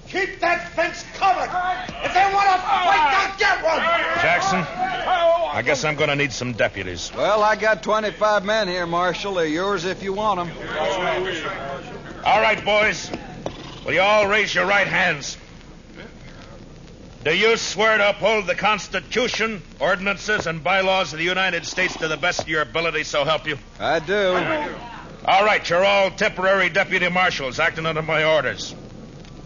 Keep 0.09 0.40
that 0.40 0.72
fence 0.72 1.05
covered. 1.14 1.51
If 2.05 2.14
they 2.14 2.33
want 2.33 2.49
to 2.49 2.59
fight, 2.62 3.29
they'll 3.29 3.38
get 3.38 3.62
one. 3.62 3.81
Jackson, 4.22 4.61
I 4.61 5.62
guess 5.62 5.85
I'm 5.85 5.96
going 5.96 6.09
to 6.09 6.16
need 6.16 6.33
some 6.33 6.55
deputies. 6.55 7.12
Well, 7.14 7.42
I 7.42 7.57
got 7.57 7.83
25 7.83 8.46
men 8.46 8.66
here, 8.68 8.87
Marshal. 8.87 9.35
They're 9.35 9.44
yours 9.44 9.85
if 9.85 10.03
you 10.03 10.14
want 10.14 10.38
them. 10.38 10.51
All 12.25 12.40
right, 12.40 12.64
boys. 12.64 13.11
Will 13.85 13.92
you 13.92 14.01
all 14.01 14.27
raise 14.27 14.55
your 14.55 14.64
right 14.64 14.87
hands? 14.87 15.37
Do 17.27 17.37
you 17.37 17.57
swear 17.57 17.99
to 17.99 18.11
uphold 18.11 18.47
the 18.47 18.55
Constitution, 18.55 19.61
ordinances, 19.81 20.47
and 20.47 20.62
bylaws 20.62 21.12
of 21.12 21.19
the 21.19 21.25
United 21.25 21.67
States 21.67 21.97
to 21.97 22.07
the 22.07 22.17
best 22.17 22.43
of 22.43 22.49
your 22.49 22.62
ability, 22.62 23.03
so 23.03 23.25
help 23.25 23.49
you? 23.49 23.59
I 23.81 23.99
do. 23.99 24.37
All 25.25 25.45
right, 25.45 25.69
you're 25.69 25.85
all 25.85 26.12
temporary 26.12 26.69
deputy 26.69 27.09
marshals 27.09 27.59
acting 27.59 27.85
under 27.85 28.03
my 28.03 28.23
orders. 28.23 28.77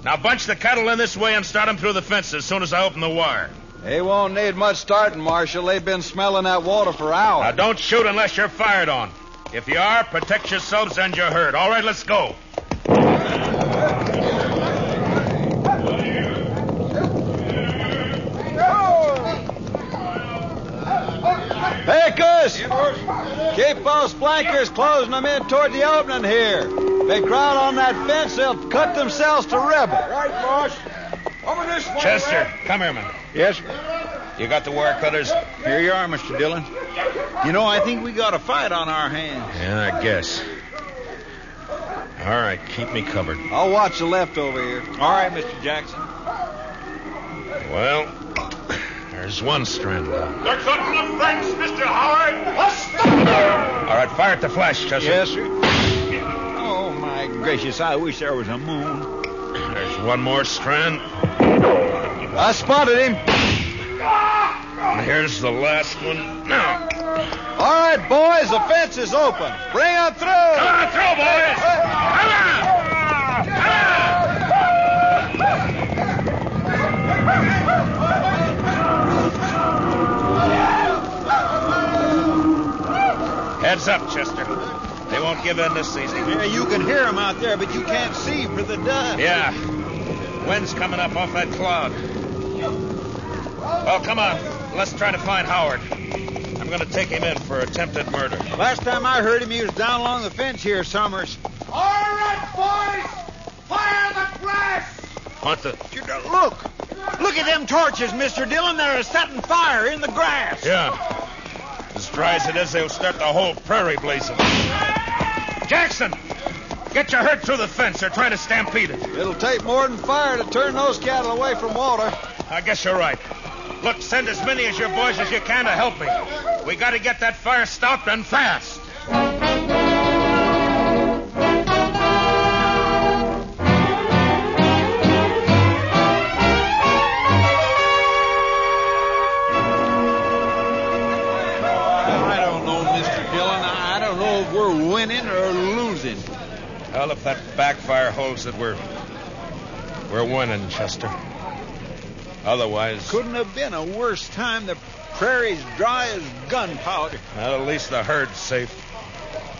Now 0.05 0.19
bunch 0.19 0.45
the 0.45 0.57
cattle 0.57 0.91
in 0.91 0.99
this 0.99 1.17
way 1.17 1.35
and 1.35 1.47
start 1.47 1.69
them 1.69 1.79
through 1.79 1.95
the 1.95 2.03
fence 2.03 2.35
as 2.35 2.45
soon 2.45 2.63
as 2.63 2.75
I 2.75 2.85
open 2.85 3.01
the 3.01 3.09
wire. 3.09 3.49
They 3.83 4.03
won't 4.03 4.35
need 4.35 4.57
much 4.57 4.77
starting, 4.77 5.23
Marshal. 5.23 5.65
They've 5.65 5.83
been 5.83 6.03
smelling 6.03 6.45
that 6.45 6.63
water 6.63 6.93
for 6.93 7.15
hours. 7.15 7.45
Now 7.45 7.53
don't 7.53 7.79
shoot 7.79 8.05
unless 8.05 8.37
you're 8.37 8.51
fired 8.51 8.91
on. 8.91 9.11
If 9.55 9.69
you 9.69 9.79
are, 9.79 10.05
protect 10.05 10.51
yourselves 10.51 10.99
and 10.99 11.17
your 11.17 11.31
herd. 11.31 11.55
All 11.55 11.71
right, 11.71 11.83
let's 11.83 12.03
go. 12.03 12.37
Pecos! 22.57 23.57
Keep 23.57 23.85
those 23.85 24.13
flankers 24.13 24.71
closing 24.71 25.11
them 25.11 25.27
in 25.27 25.47
toward 25.49 25.73
the 25.73 25.83
opening 25.83 26.25
here. 26.25 26.69
If 26.71 27.09
they 27.09 27.21
crowd 27.21 27.57
on 27.57 27.77
that 27.77 27.95
fence, 28.07 28.37
they'll 28.37 28.69
cut 28.69 28.95
themselves 28.95 29.47
to 29.49 29.59
ribbon. 29.59 30.11
Right, 30.11 30.31
boss. 30.31 30.77
Over 31.47 31.67
this 31.67 31.87
way. 31.89 32.01
Chester, 32.01 32.51
come 32.65 32.81
here, 32.81 32.93
man. 32.93 33.15
Yes. 33.35 33.61
You 34.39 34.49
got 34.49 34.65
the 34.65 34.71
wire 34.71 34.99
cutters? 35.01 35.31
Here 35.65 35.81
you 35.81 35.93
are, 35.93 36.07
Mr. 36.07 36.39
Dillon. 36.39 36.65
You 37.45 37.53
know, 37.53 37.67
I 37.67 37.81
think 37.81 38.05
we 38.05 38.13
got 38.13 38.35
a 38.35 38.39
fight 38.39 38.73
on 38.73 38.89
our 38.89 39.09
hands. 39.09 39.55
Yeah, 39.59 39.93
I 39.95 40.03
guess. 40.03 40.43
All 42.25 42.41
right, 42.41 42.61
keep 42.77 42.93
me 42.93 43.03
covered. 43.03 43.39
I'll 43.51 43.71
watch 43.71 43.99
the 43.99 44.07
left 44.07 44.37
over 44.37 44.63
here. 44.63 44.83
All 45.01 45.11
right, 45.11 45.33
Mr. 45.33 45.63
Jackson. 45.63 45.99
Well, 47.71 48.13
there's 49.21 49.43
one 49.43 49.67
strand 49.67 50.09
left. 50.09 50.45
They're 50.45 50.57
cutting 50.61 51.13
the 51.13 51.19
fence, 51.19 51.47
Mr. 51.49 51.85
Howard. 51.85 52.35
All 53.87 53.97
right, 53.97 54.11
fire 54.13 54.33
at 54.33 54.41
the 54.41 54.49
flash, 54.49 54.87
Chester. 54.87 55.11
Yes, 55.11 55.29
sir. 55.29 55.47
Oh, 56.57 56.97
my 56.99 57.27
gracious, 57.27 57.83
I 57.83 57.97
wish 57.97 58.19
there 58.19 58.35
was 58.35 58.49
a 58.49 58.57
moon. 58.57 59.23
There's 59.53 59.99
one 59.99 60.23
more 60.23 60.45
strand. 60.45 61.01
I 61.03 62.53
spotted 62.53 62.97
him. 62.97 63.15
And 64.81 65.01
here's 65.03 65.39
the 65.39 65.51
last 65.51 65.97
one. 66.03 66.49
Now, 66.49 66.89
All 67.59 67.97
right, 67.97 68.09
boys, 68.09 68.51
the 68.51 68.61
fence 68.61 68.97
is 68.97 69.13
open. 69.13 69.53
Bring 69.73 69.85
them 69.85 70.15
through. 70.15 70.29
come 70.29 70.67
on 70.67 70.91
through, 70.93 71.17
boys. 71.21 71.57
Come 71.61 71.91
on. 71.91 72.40
Heads 83.71 83.87
up, 83.87 84.11
Chester. 84.11 84.45
They 85.11 85.21
won't 85.21 85.45
give 85.45 85.61
in 85.61 85.75
this 85.75 85.97
easy. 85.97 86.17
Yeah, 86.17 86.43
you 86.43 86.65
can 86.65 86.81
hear 86.81 87.05
them 87.05 87.19
out 87.19 87.39
there, 87.39 87.57
but 87.57 87.73
you 87.73 87.85
can't 87.85 88.17
see 88.17 88.47
for 88.47 88.65
the 88.65 88.77
dust. 88.79 89.21
Yeah. 89.21 89.53
Wind's 90.49 90.75
coming 90.75 90.99
up 90.99 91.15
off 91.15 91.33
that 91.35 91.53
cloud. 91.53 91.93
Well, 93.61 94.01
come 94.01 94.19
on. 94.19 94.41
Let's 94.77 94.93
try 94.95 95.13
to 95.13 95.19
find 95.19 95.47
Howard. 95.47 95.81
I'm 95.93 96.67
going 96.67 96.81
to 96.81 96.91
take 96.91 97.11
him 97.11 97.23
in 97.23 97.39
for 97.39 97.61
attempted 97.61 98.11
murder. 98.11 98.39
Last 98.59 98.83
time 98.83 99.07
I 99.07 99.23
heard 99.23 99.41
him, 99.41 99.51
he 99.51 99.63
was 99.63 99.71
down 99.75 100.01
along 100.01 100.25
the 100.25 100.31
fence 100.31 100.65
here, 100.65 100.83
Summers. 100.83 101.39
All 101.71 101.81
right, 101.81 102.51
boys. 102.57 103.09
Fire 103.69 104.13
the 104.15 104.39
grass. 104.41 105.01
What 105.43 105.63
the? 105.63 105.79
Look! 106.29 106.61
Look 107.21 107.37
at 107.39 107.47
them 107.47 107.69
torches, 107.69 108.11
Mr. 108.11 108.51
Dillon. 108.51 108.77
They're 108.77 109.05
setting 109.05 109.41
fire 109.43 109.87
in 109.87 110.01
the 110.01 110.09
grass. 110.09 110.67
Yeah. 110.67 111.20
As 112.11 112.17
dry 112.17 112.35
as 112.35 112.49
it 112.49 112.57
is, 112.57 112.73
they'll 112.73 112.89
start 112.89 113.19
the 113.19 113.25
whole 113.25 113.55
prairie 113.67 113.97
blazing. 113.97 114.37
Jackson! 115.69 116.13
Get 116.93 117.13
your 117.13 117.23
herd 117.23 117.41
through 117.43 117.59
the 117.59 117.69
fence. 117.69 118.01
They're 118.01 118.11
trying 118.11 118.33
to 118.33 118.37
stampede 118.37 118.91
it. 118.91 119.01
It'll 119.17 119.33
take 119.33 119.63
more 119.63 119.87
than 119.87 119.97
fire 119.97 120.37
to 120.37 120.45
turn 120.51 120.75
those 120.75 120.99
cattle 120.99 121.31
away 121.31 121.55
from 121.55 121.73
water. 121.75 122.13
I 122.51 122.63
guess 122.63 122.85
you're 122.85 122.99
right. 122.99 123.19
Look, 123.85 124.03
send 124.03 124.29
as 124.29 124.45
many 124.45 124.67
as 124.67 124.77
your 124.77 124.89
boys 124.89 125.21
as 125.21 125.31
you 125.31 125.39
can 125.41 125.67
to 125.67 125.71
help 125.71 126.01
me. 126.01 126.09
We 126.67 126.75
got 126.75 126.91
to 126.91 126.99
get 126.99 127.21
that 127.21 127.37
fire 127.37 127.65
stopped 127.65 128.09
and 128.09 128.27
fast. 128.27 128.80
Well, 147.01 147.13
if 147.13 147.25
that 147.25 147.39
backfire 147.57 148.11
holds 148.11 148.45
it, 148.45 148.55
we're 148.59 148.77
we're 150.13 150.23
winning, 150.23 150.69
Chester. 150.69 151.11
Otherwise, 152.45 153.11
Couldn't 153.11 153.37
have 153.37 153.55
been 153.55 153.73
a 153.73 153.83
worse 153.83 154.29
time. 154.29 154.67
The 154.67 154.77
prairie's 155.15 155.65
dry 155.79 156.09
as 156.09 156.23
gunpowder. 156.51 157.19
well, 157.39 157.59
at 157.59 157.67
least 157.67 157.89
the 157.89 158.03
herd's 158.03 158.37
safe. 158.37 158.69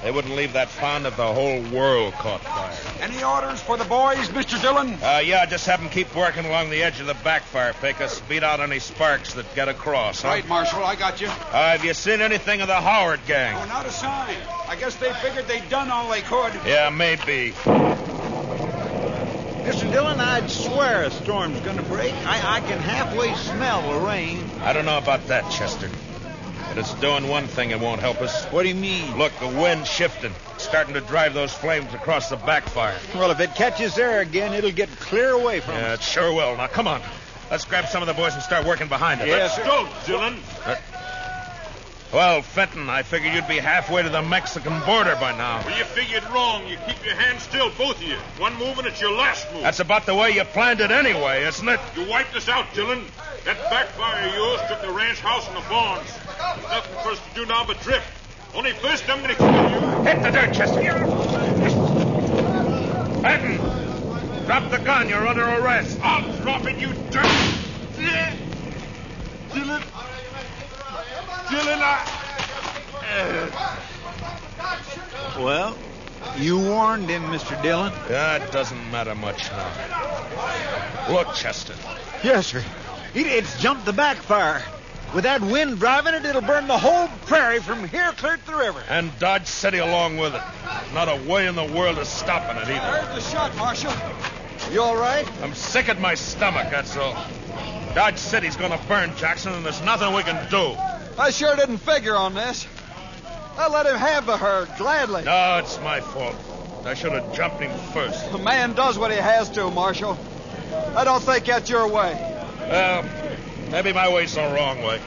They 0.03 0.11
wouldn't 0.11 0.35
leave 0.35 0.55
that 0.55 0.69
pond 0.79 1.07
if 1.07 1.17
the 1.17 1.31
whole 1.33 1.61
world 1.71 2.15
caught 2.15 2.41
fire. 2.41 2.73
Any 3.03 3.23
orders 3.23 3.61
for 3.61 3.77
the 3.77 3.85
boys, 3.85 4.29
Mr. 4.29 4.61
Dillon? 4.61 4.95
Uh, 5.03 5.21
yeah, 5.23 5.45
just 5.45 5.67
have 5.67 5.81
them 5.81 5.91
keep 5.91 6.15
working 6.17 6.47
along 6.47 6.71
the 6.71 6.83
edge 6.83 7.01
of 7.01 7.07
the 7.07 7.15
backfire, 7.23 7.75
Pecos. 7.75 8.21
Beat 8.23 8.43
out 8.43 8.61
any 8.61 8.79
sparks 8.79 9.35
that 9.35 9.55
get 9.55 9.69
across. 9.69 10.23
Huh? 10.23 10.29
Right, 10.29 10.49
Marshal, 10.49 10.83
I 10.83 10.97
got 10.97 11.21
you. 11.21 11.27
Uh, 11.29 11.73
have 11.73 11.85
you 11.85 11.93
seen 11.93 12.23
anything 12.23 12.63
of 12.63 12.69
the 12.69 12.81
Howard 12.81 13.21
gang? 13.27 13.55
Oh, 13.57 13.67
not 13.67 13.85
a 13.85 13.91
sign. 13.91 14.37
I 14.67 14.77
guess 14.77 14.97
they 14.97 15.13
figured 15.15 15.47
they'd 15.47 15.69
done 15.69 15.91
all 15.91 16.11
they 16.11 16.23
could. 16.23 16.55
Yeah, 16.65 16.89
maybe. 16.89 17.53
Mr. 19.61 19.93
Dillon, 19.93 20.19
I'd 20.19 20.51
swear 20.51 21.03
a 21.05 21.11
storm's 21.11 21.61
going 21.61 21.77
to 21.77 21.83
break. 21.83 22.15
I, 22.27 22.57
I 22.57 22.61
can 22.61 22.79
halfway 22.79 23.35
smell 23.35 23.93
the 23.93 24.01
rain. 24.07 24.43
I 24.63 24.73
don't 24.73 24.87
know 24.87 24.97
about 24.99 25.27
that, 25.29 25.51
Chester. 25.51 25.91
But 26.71 26.79
it's 26.79 26.95
doing 26.95 27.27
one 27.27 27.49
thing 27.49 27.73
it 27.73 27.81
won't 27.81 28.01
help 28.01 28.23
us. 28.23 28.45
What 28.47 28.63
do 28.63 28.69
you 28.69 28.77
mean? 28.77 29.19
Look, 29.19 29.33
the 29.41 29.49
wind's 29.49 29.89
shifting. 29.91 30.33
It's 30.55 30.63
starting 30.63 30.95
to 30.95 31.01
drive 31.01 31.35
those 31.35 31.53
flames 31.53 31.93
across 31.95 32.29
the 32.31 32.37
backfire. 32.37 32.97
Well, 33.15 33.33
if 33.33 33.41
it 33.41 33.57
catches 33.57 33.97
there 33.97 34.21
again, 34.21 34.55
it'll 34.55 34.71
get 34.71 34.89
clear 35.01 35.31
away 35.31 35.59
from 35.59 35.75
Yeah, 35.75 35.95
us. 35.95 35.99
it 35.99 36.05
sure 36.05 36.33
will. 36.33 36.57
Now, 36.57 36.69
come 36.69 36.87
on. 36.87 37.03
Let's 37.51 37.65
grab 37.65 37.87
some 37.89 38.03
of 38.03 38.07
the 38.07 38.15
boys 38.15 38.35
and 38.35 38.43
start 38.45 38.65
working 38.65 38.87
behind 38.87 39.21
it. 39.21 39.27
Yes, 39.27 39.57
sir. 39.57 39.65
Go, 39.65 39.89
Dillon. 40.07 40.39
Uh, 40.65 40.77
Well, 42.13 42.43
Fenton, 42.43 42.91
I 42.91 43.05
figured 43.05 43.35
you'd 43.35 43.47
be 43.47 43.59
halfway 43.59 44.03
to 44.03 44.09
the 44.09 44.21
Mexican 44.21 44.81
border 44.81 45.15
by 45.21 45.31
now. 45.37 45.63
Well, 45.65 45.79
you 45.79 45.85
figured 45.85 46.25
wrong. 46.31 46.67
You 46.67 46.77
keep 46.89 47.05
your 47.05 47.15
hands 47.15 47.45
still, 47.45 47.71
both 47.79 47.99
of 47.99 48.03
you. 48.03 48.17
One 48.39 48.53
move 48.57 48.79
and 48.79 48.87
it's 48.89 49.01
your 49.01 49.13
last 49.13 49.47
move. 49.53 49.63
That's 49.63 49.79
about 49.79 50.07
the 50.07 50.15
way 50.17 50.33
you 50.33 50.43
planned 50.43 50.81
it 50.81 50.91
anyway, 50.91 51.45
isn't 51.45 51.69
it? 51.69 51.79
You 51.97 52.09
wiped 52.09 52.35
us 52.35 52.49
out, 52.49 52.67
Dillon. 52.75 53.05
That 53.45 53.59
backfire 53.71 54.27
of 54.29 54.35
yours 54.35 54.61
took 54.67 54.83
the 54.83 54.91
ranch 54.91 55.21
house 55.21 55.47
and 55.47 55.57
the 55.57 55.69
barns. 55.69 56.13
There's 56.13 56.69
nothing 56.69 56.99
for 57.05 57.11
us 57.11 57.21
to 57.29 57.35
do 57.35 57.47
now 57.47 57.65
but 57.65 57.81
drift. 57.81 58.09
Only 58.57 58.73
first 58.73 59.09
I'm 59.09 59.19
going 59.19 59.31
to 59.31 59.37
kill 59.37 59.71
you. 59.71 60.03
Hit 60.03 60.23
the 60.23 60.31
dirt, 60.31 60.53
Chester. 60.53 60.83
Fenton, 63.23 64.47
drop 64.47 64.69
the 64.69 64.79
gun. 64.79 65.09
You're 65.09 65.29
under 65.29 65.45
arrest. 65.45 66.01
I'll 66.03 66.29
drop 66.43 66.67
it, 66.67 66.77
you 66.77 66.93
dirt. 67.11 67.31
Dillon. 69.55 69.83
Dillon, 71.51 71.81
I... 71.83 72.07
Well, 75.37 75.77
you 76.37 76.59
warned 76.59 77.09
him, 77.09 77.23
Mr. 77.25 77.61
Dillon. 77.63 77.93
That 78.09 78.53
doesn't 78.53 78.91
matter 78.91 79.15
much 79.15 79.51
now. 79.51 81.09
Look, 81.11 81.35
Chester. 81.35 81.75
Yes, 82.23 82.49
sir. 82.49 82.63
It, 83.15 83.27
it's 83.27 83.61
jumped 83.61 83.85
the 83.85 83.93
backfire. 83.93 84.63
With 85.15 85.25
that 85.25 85.41
wind 85.41 85.81
driving 85.81 86.15
it, 86.15 86.25
it'll 86.25 86.41
burn 86.41 86.69
the 86.69 86.79
whole 86.79 87.09
prairie 87.27 87.59
from 87.59 87.89
here 87.89 88.13
clear 88.13 88.37
to 88.37 88.47
the 88.47 88.55
river. 88.55 88.83
And 88.89 89.11
Dodge 89.19 89.49
City 89.49 89.79
along 89.79 90.19
with 90.19 90.37
it. 90.37 90.43
Not 90.95 91.09
a 91.09 91.17
way 91.29 91.49
in 91.49 91.57
the 91.57 91.65
world 91.65 91.99
of 91.99 92.07
stopping 92.07 92.57
it 92.59 92.69
either. 92.69 92.79
Heard 92.79 93.17
the 93.17 93.21
shot, 93.21 93.57
Marshal. 93.57 93.93
You 94.71 94.83
all 94.83 94.97
right? 94.97 95.27
I'm 95.43 95.55
sick 95.55 95.89
at 95.89 96.01
my 96.01 96.15
stomach, 96.15 96.71
that's 96.71 96.97
all. 96.97 97.15
Dodge 97.95 98.19
City's 98.19 98.55
gonna 98.55 98.81
burn 98.87 99.17
Jackson, 99.17 99.53
and 99.53 99.65
there's 99.65 99.83
nothing 99.83 100.15
we 100.15 100.23
can 100.23 100.49
do. 100.49 100.77
I 101.21 101.29
sure 101.29 101.55
didn't 101.55 101.79
figure 101.79 102.17
on 102.17 102.33
this. 102.33 102.67
I 103.59 103.69
let 103.69 103.85
him 103.85 103.97
have 103.97 104.25
the 104.25 104.39
herd 104.39 104.71
gladly. 104.79 105.23
No, 105.25 105.59
it's 105.59 105.79
my 105.81 106.01
fault. 106.01 106.35
I 106.87 106.95
should 106.95 107.13
have 107.13 107.35
jumped 107.35 107.61
him 107.61 107.71
first. 107.93 108.33
A 108.33 108.39
man 108.39 108.73
does 108.73 108.99
what 108.99 109.11
he 109.11 109.19
has 109.19 109.51
to, 109.51 109.71
Marshal. 109.71 110.19
I 110.97 111.05
don't 111.05 111.23
think 111.23 111.45
that's 111.45 111.69
your 111.69 111.87
way. 111.89 112.15
Well, 112.71 113.05
maybe 113.71 113.93
my 113.93 114.11
way's 114.11 114.35
the 114.35 114.41
wrong 114.41 114.83
way. 114.83 114.99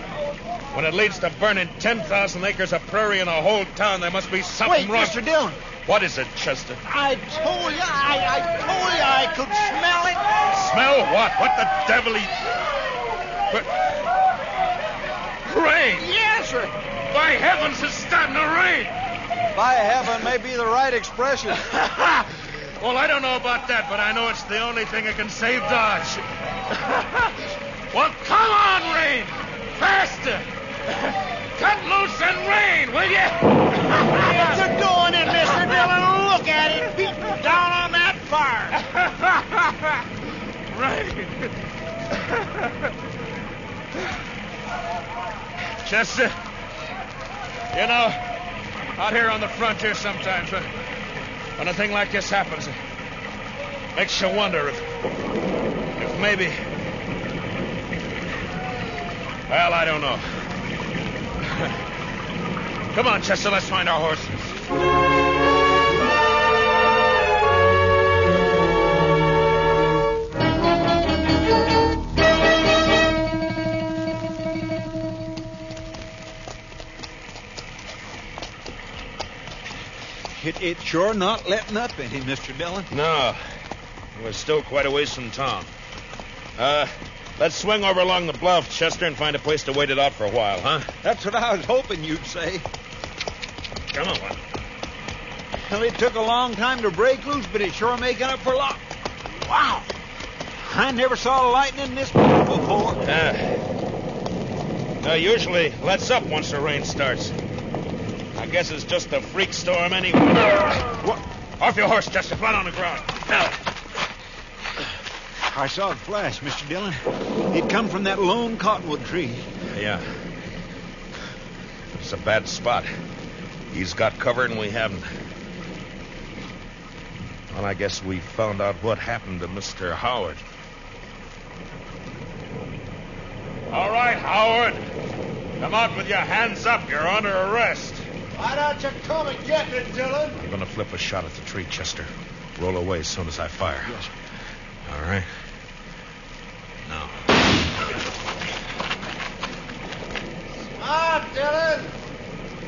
When 0.76 0.86
it 0.86 0.94
leads 0.94 1.18
to 1.20 1.32
burning 1.40 1.68
10,000 1.80 2.44
acres 2.44 2.74
of 2.74 2.82
prairie 2.88 3.20
in 3.20 3.28
a 3.28 3.42
whole 3.42 3.66
town, 3.76 4.00
there 4.00 4.12
must 4.12 4.30
be 4.32 4.44
something 4.44 4.88
Wait, 4.88 4.94
wrong. 4.94 5.06
Mr. 5.06 5.26
Dillon. 5.26 5.54
What 5.88 6.04
is 6.04 6.20
it, 6.20 6.28
Chester? 6.36 6.78
I 6.86 7.16
told 7.16 7.74
you, 7.74 7.82
I, 7.82 8.22
I 8.30 8.40
told 8.62 8.90
you 8.94 9.02
I 9.02 9.26
could 9.34 9.50
smell 9.50 10.06
it. 10.06 10.18
Smell 10.74 11.12
what? 11.12 11.32
What 11.42 11.58
the 11.58 11.66
devil? 11.88 12.14
He... 12.14 12.24
But... 13.52 13.83
Rain! 15.64 15.96
Yes, 16.12 16.50
sir. 16.50 16.68
By 17.14 17.40
heavens, 17.40 17.82
it's 17.82 17.94
starting 17.94 18.36
to 18.36 18.42
rain! 18.42 18.84
By 19.56 19.74
heaven 19.80 20.24
may 20.26 20.38
be 20.38 20.56
the 20.56 20.66
right 20.66 20.94
expression. 20.94 21.50
well, 22.84 22.98
I 22.98 23.08
don't 23.08 23.22
know 23.22 23.38
about 23.38 23.70
that, 23.70 23.88
but 23.88 24.02
I 24.02 24.12
know 24.12 24.28
it's 24.28 24.44
the 24.44 24.60
only 24.60 24.84
thing 24.84 25.06
that 25.06 25.16
can 25.16 25.30
save 25.30 25.62
Dodge. 25.72 26.20
well, 27.96 28.12
come 28.28 28.52
on, 28.52 28.82
rain! 28.92 29.24
Faster! 29.80 30.36
Cut 31.64 31.80
loose 31.88 32.20
and 32.20 32.44
rain, 32.44 32.92
will 32.92 33.08
you? 33.08 33.24
It's 33.24 34.68
going 34.84 35.16
in, 35.16 35.32
Mr. 35.32 35.64
Dillon. 35.64 36.04
Look 36.28 36.48
at 36.52 36.76
it 36.76 36.92
beating 36.98 37.40
down 37.40 37.72
on 37.72 37.92
that 37.96 38.20
fire. 38.28 38.68
Chester, 45.94 46.32
you 47.76 47.86
know, 47.86 48.12
out 48.98 49.14
here 49.14 49.30
on 49.30 49.42
the 49.42 49.48
frontier 49.48 49.94
sometimes, 49.94 50.52
when, 50.52 50.64
when 51.60 51.68
a 51.68 51.74
thing 51.76 51.92
like 51.92 52.12
this 52.12 52.32
happens, 52.32 52.66
it 52.68 52.74
makes 53.96 54.20
you 54.20 54.28
wonder 54.30 54.70
if, 54.70 54.82
if 56.02 56.20
maybe. 56.20 56.52
Well, 59.52 59.72
I 59.72 59.86
don't 59.86 60.02
know. 60.02 60.18
Come 62.96 63.06
on, 63.06 63.22
Chester, 63.22 63.52
let's 63.52 63.70
find 63.70 63.88
our 63.88 64.00
horses. 64.00 64.43
It's 80.64 80.82
sure 80.82 81.14
not 81.14 81.48
letting 81.48 81.76
up 81.76 81.92
any, 82.00 82.22
Mr. 82.22 82.58
Dillon. 82.58 82.86
No, 82.94 83.36
we're 84.24 84.32
still 84.32 84.62
quite 84.62 84.86
a 84.86 84.92
ways 84.92 85.14
from 85.14 85.30
town. 85.32 85.66
Uh, 86.58 86.88
let's 87.40 87.56
swing 87.56 87.84
over 87.84 88.00
along 88.00 88.28
the 88.28 88.34
bluff, 88.34 88.70
Chester, 88.70 89.06
and 89.06 89.18
find 89.18 89.36
a 89.36 89.40
place 89.40 89.64
to 89.64 89.74
wait 89.74 89.90
it 89.90 90.00
out 90.00 90.14
for 90.14 90.26
a 90.26 90.32
while, 90.32 90.62
huh? 90.62 90.80
That's 91.02 91.26
what 91.26 91.36
I 91.36 91.56
was 91.56 91.66
hoping 91.66 92.04
you'd 92.04 92.26
say. 92.26 92.62
Come 93.94 94.08
on. 94.08 94.18
Well, 95.70 95.84
it 95.84 95.96
took 95.96 96.16
a 96.16 96.22
long 96.22 96.56
time 96.56 96.82
to 96.84 96.92
break 96.92 97.26
loose, 97.26 97.46
but 97.52 97.62
it's 97.62 97.76
sure 97.76 97.98
making 97.98 98.24
up 98.24 98.40
for 98.40 98.56
lost. 98.56 98.80
Wow! 99.50 99.84
I 100.76 100.92
never 100.92 101.16
saw 101.16 101.50
lightning 101.50 101.94
this 101.94 102.12
big 102.12 102.46
before. 102.46 102.94
Yeah. 103.04 103.60
Uh, 105.06 105.14
usually 105.16 105.74
lets 105.84 106.10
up 106.10 106.24
once 106.28 106.52
the 106.52 106.62
rain 106.62 106.86
starts. 106.86 107.34
I 108.54 108.56
guess 108.58 108.70
it's 108.70 108.84
just 108.84 109.12
a 109.12 109.20
freak 109.20 109.52
storm 109.52 109.94
anyway. 109.94 110.20
What? 110.20 111.20
Off 111.60 111.76
your 111.76 111.88
horse, 111.88 112.08
Chester. 112.08 112.36
Flat 112.36 112.54
on 112.54 112.66
the 112.66 112.72
ground. 112.72 113.02
Now. 113.28 113.52
I 115.58 115.66
saw 115.66 115.94
it 115.94 115.96
flash, 115.96 116.40
Mr. 116.40 116.70
Dillon. 116.70 116.94
It 117.56 117.68
come 117.68 117.90
from 117.90 118.04
that 118.04 118.22
lone 118.22 118.58
cottonwood 118.58 119.04
tree. 119.06 119.34
Yeah. 119.76 120.00
It's 121.96 122.14
a 122.14 122.18
bad 122.18 122.48
spot. 122.48 122.86
He's 123.74 123.96
got 123.96 124.20
cover 124.20 124.46
and 124.46 124.60
we 124.60 124.70
haven't. 124.70 125.02
Well, 127.56 127.66
I 127.66 127.74
guess 127.74 128.04
we 128.04 128.20
found 128.20 128.62
out 128.62 128.76
what 128.84 129.00
happened 129.00 129.40
to 129.40 129.48
Mr. 129.48 129.96
Howard. 129.96 130.38
All 133.72 133.90
right, 133.90 134.20
Howard. 134.20 134.76
Come 135.60 135.74
out 135.74 135.98
with 135.98 136.08
your 136.08 136.18
hands 136.20 136.68
up. 136.68 136.88
You're 136.88 137.08
under 137.08 137.36
arrest. 137.36 138.03
Why 138.36 138.56
don't 138.56 138.82
you 138.84 138.90
come 139.04 139.28
and 139.28 139.46
get 139.46 139.72
me, 139.72 139.84
Dillon? 139.94 140.32
I'm 140.40 140.48
going 140.48 140.60
to 140.60 140.66
flip 140.66 140.92
a 140.94 140.98
shot 140.98 141.26
at 141.26 141.34
the 141.34 141.42
tree, 141.42 141.66
Chester. 141.70 142.06
Roll 142.60 142.78
away 142.78 143.00
as 143.00 143.08
soon 143.08 143.28
as 143.28 143.40
I 143.40 143.48
fire. 143.48 143.84
Yes, 143.90 144.10
All 144.92 145.02
right. 145.02 145.24
Now. 146.90 147.10
Smart, 150.76 151.34
Dillon! 151.34 151.86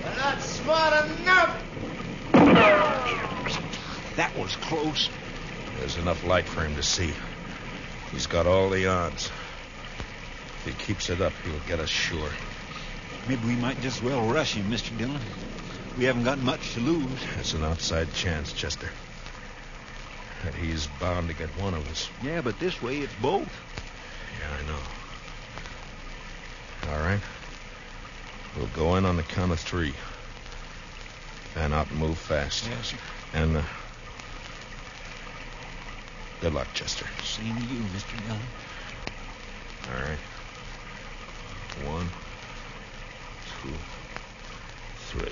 You're 0.04 0.16
not 0.16 0.42
smart 0.42 1.20
enough! 1.20 1.62
That 4.16 4.32
was 4.38 4.56
close. 4.58 5.10
There's 5.80 5.98
enough 5.98 6.24
light 6.24 6.46
for 6.46 6.62
him 6.62 6.76
to 6.76 6.84
see. 6.84 7.14
He's 8.12 8.28
got 8.28 8.48
all 8.48 8.70
the 8.70 8.88
odds. 8.88 9.30
If 10.60 10.66
he 10.68 10.72
keeps 10.86 11.10
it 11.10 11.22
up, 11.22 11.34
he'll 11.44 11.60
get 11.68 11.80
us 11.80 11.90
sure. 11.90 12.30
Maybe 13.28 13.46
we 13.46 13.56
might 13.56 13.82
just 13.82 14.02
well 14.02 14.26
rush 14.26 14.54
him, 14.54 14.70
Mr. 14.72 14.98
Dillon. 14.98 15.20
We 15.98 16.04
haven't 16.04 16.26
got 16.26 16.40
much 16.40 16.74
to 16.74 16.82
lose. 16.82 17.08
It's 17.40 17.54
an 17.54 17.64
outside 17.64 18.14
chance, 18.14 18.52
Chester. 18.52 18.90
That 20.44 20.54
he's 20.54 20.88
bound 21.00 21.30
to 21.30 21.34
get 21.34 21.48
one 21.62 21.74
of 21.74 21.90
us. 21.90 22.10
Yeah, 22.22 22.42
but 22.42 22.60
this 22.60 22.82
way 22.82 22.98
it's 22.98 23.14
both. 23.22 23.50
Yeah, 24.40 24.50
I 24.60 24.62
know. 24.68 24.80
All 26.94 27.00
right. 27.00 27.22
We'll 28.58 28.68
go 28.76 28.98
in 28.98 29.06
on 29.06 29.16
the 29.16 29.24
count 29.24 29.54
of 29.54 29.60
three. 29.60 29.94
Fan 31.54 31.72
out 31.72 31.90
and 31.90 32.00
move 32.00 32.18
fast. 32.18 32.68
Yes, 32.70 32.88
sir. 32.88 32.98
And, 33.34 33.58
uh, 33.58 33.62
good 36.42 36.54
luck, 36.54 36.68
Chester. 36.74 37.06
Same 37.24 37.56
to 37.56 37.62
you, 37.62 37.80
Mr. 37.96 38.18
Dillon. 38.28 38.42
All 39.94 40.02
right. 40.02 40.20
One, 41.86 42.10
two, 43.62 43.74
three. 45.08 45.32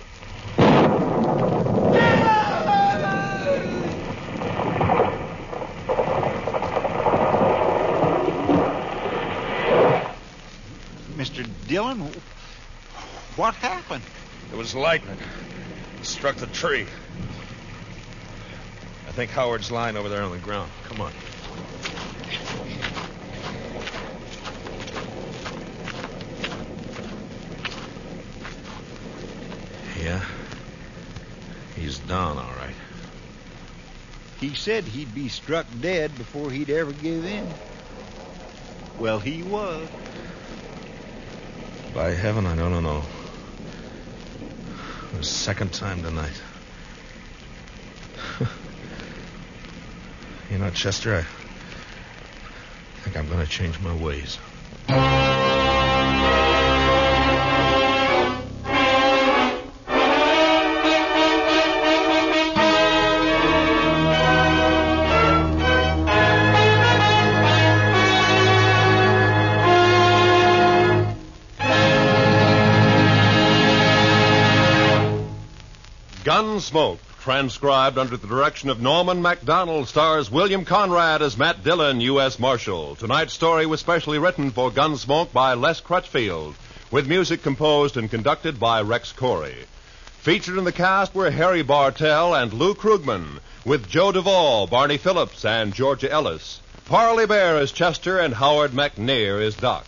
Mr. 11.15 11.47
Dillon, 11.73 12.01
what 13.35 13.55
happened? 13.55 14.03
It 14.51 14.55
was 14.55 14.75
lightning. 14.75 15.17
It 15.99 16.05
struck 16.05 16.35
the 16.35 16.45
tree. 16.45 16.85
I 19.07 19.11
think 19.13 19.31
Howard's 19.31 19.71
lying 19.71 19.97
over 19.97 20.07
there 20.07 20.21
on 20.21 20.29
the 20.29 20.37
ground. 20.37 20.69
Come 20.83 21.01
on. 21.01 21.11
Yeah. 29.99 30.23
He's 31.75 31.97
down, 31.97 32.37
all 32.37 32.53
right. 32.55 32.75
He 34.39 34.53
said 34.53 34.83
he'd 34.83 35.15
be 35.15 35.27
struck 35.27 35.65
dead 35.81 36.15
before 36.19 36.51
he'd 36.51 36.69
ever 36.69 36.91
give 36.91 37.25
in. 37.25 37.47
Well, 38.99 39.17
he 39.17 39.41
was. 39.41 39.89
By 41.93 42.09
heaven, 42.09 42.47
I 42.47 42.55
don't 42.55 42.81
know. 42.81 43.03
The 45.15 45.23
second 45.23 45.73
time 45.73 46.01
tonight. 46.01 46.41
you 50.49 50.57
know, 50.57 50.71
Chester, 50.71 51.17
I 51.17 51.23
think 53.01 53.15
I'm 53.15 53.27
going 53.27 53.45
to 53.45 53.51
change 53.51 53.79
my 53.79 53.95
ways. 53.95 54.39
Gunsmoke, 76.63 76.99
transcribed 77.19 77.97
under 77.97 78.15
the 78.15 78.25
direction 78.25 78.69
of 78.69 78.79
Norman 78.79 79.21
Macdonnell, 79.21 79.85
stars 79.85 80.31
William 80.31 80.63
Conrad 80.63 81.21
as 81.21 81.37
Matt 81.37 81.61
Dillon, 81.61 81.99
U.S. 81.99 82.39
Marshal. 82.39 82.95
Tonight's 82.95 83.33
story 83.33 83.65
was 83.65 83.81
specially 83.81 84.17
written 84.17 84.49
for 84.49 84.71
Gunsmoke 84.71 85.33
by 85.33 85.55
Les 85.55 85.81
Crutchfield, 85.81 86.55
with 86.89 87.05
music 87.05 87.43
composed 87.43 87.97
and 87.97 88.09
conducted 88.09 88.61
by 88.61 88.81
Rex 88.81 89.11
Koury. 89.11 89.65
Featured 90.21 90.57
in 90.57 90.63
the 90.63 90.71
cast 90.71 91.13
were 91.13 91.31
Harry 91.31 91.63
Bartell 91.63 92.33
and 92.33 92.53
Lou 92.53 92.73
Krugman, 92.73 93.39
with 93.65 93.89
Joe 93.89 94.13
Duvall, 94.13 94.65
Barney 94.67 94.97
Phillips, 94.97 95.43
and 95.43 95.73
Georgia 95.73 96.09
Ellis. 96.09 96.61
Parley 96.85 97.25
Baer 97.25 97.57
is 97.57 97.73
Chester 97.73 98.19
and 98.19 98.35
Howard 98.35 98.71
McNear 98.71 99.41
is 99.41 99.57
Doc. 99.57 99.85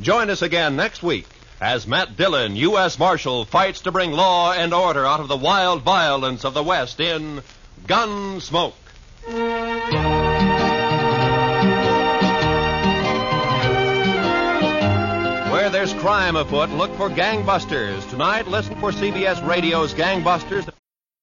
Join 0.00 0.30
us 0.30 0.40
again 0.40 0.76
next 0.76 1.02
week 1.02 1.26
as 1.62 1.86
Matt 1.86 2.16
Dillon, 2.16 2.56
U.S. 2.56 2.98
Marshal, 2.98 3.44
fights 3.44 3.82
to 3.82 3.92
bring 3.92 4.10
law 4.10 4.52
and 4.52 4.74
order 4.74 5.06
out 5.06 5.20
of 5.20 5.28
the 5.28 5.36
wild 5.36 5.82
violence 5.82 6.44
of 6.44 6.54
the 6.54 6.62
West 6.62 6.98
in 6.98 7.40
Gunsmoke. 7.86 8.72
Where 15.52 15.70
there's 15.70 15.92
crime 15.94 16.34
afoot, 16.34 16.70
look 16.70 16.92
for 16.96 17.08
gangbusters. 17.08 18.10
Tonight, 18.10 18.48
listen 18.48 18.74
for 18.80 18.90
CBS 18.90 19.46
Radio's 19.46 19.94
Gangbusters. 19.94 20.68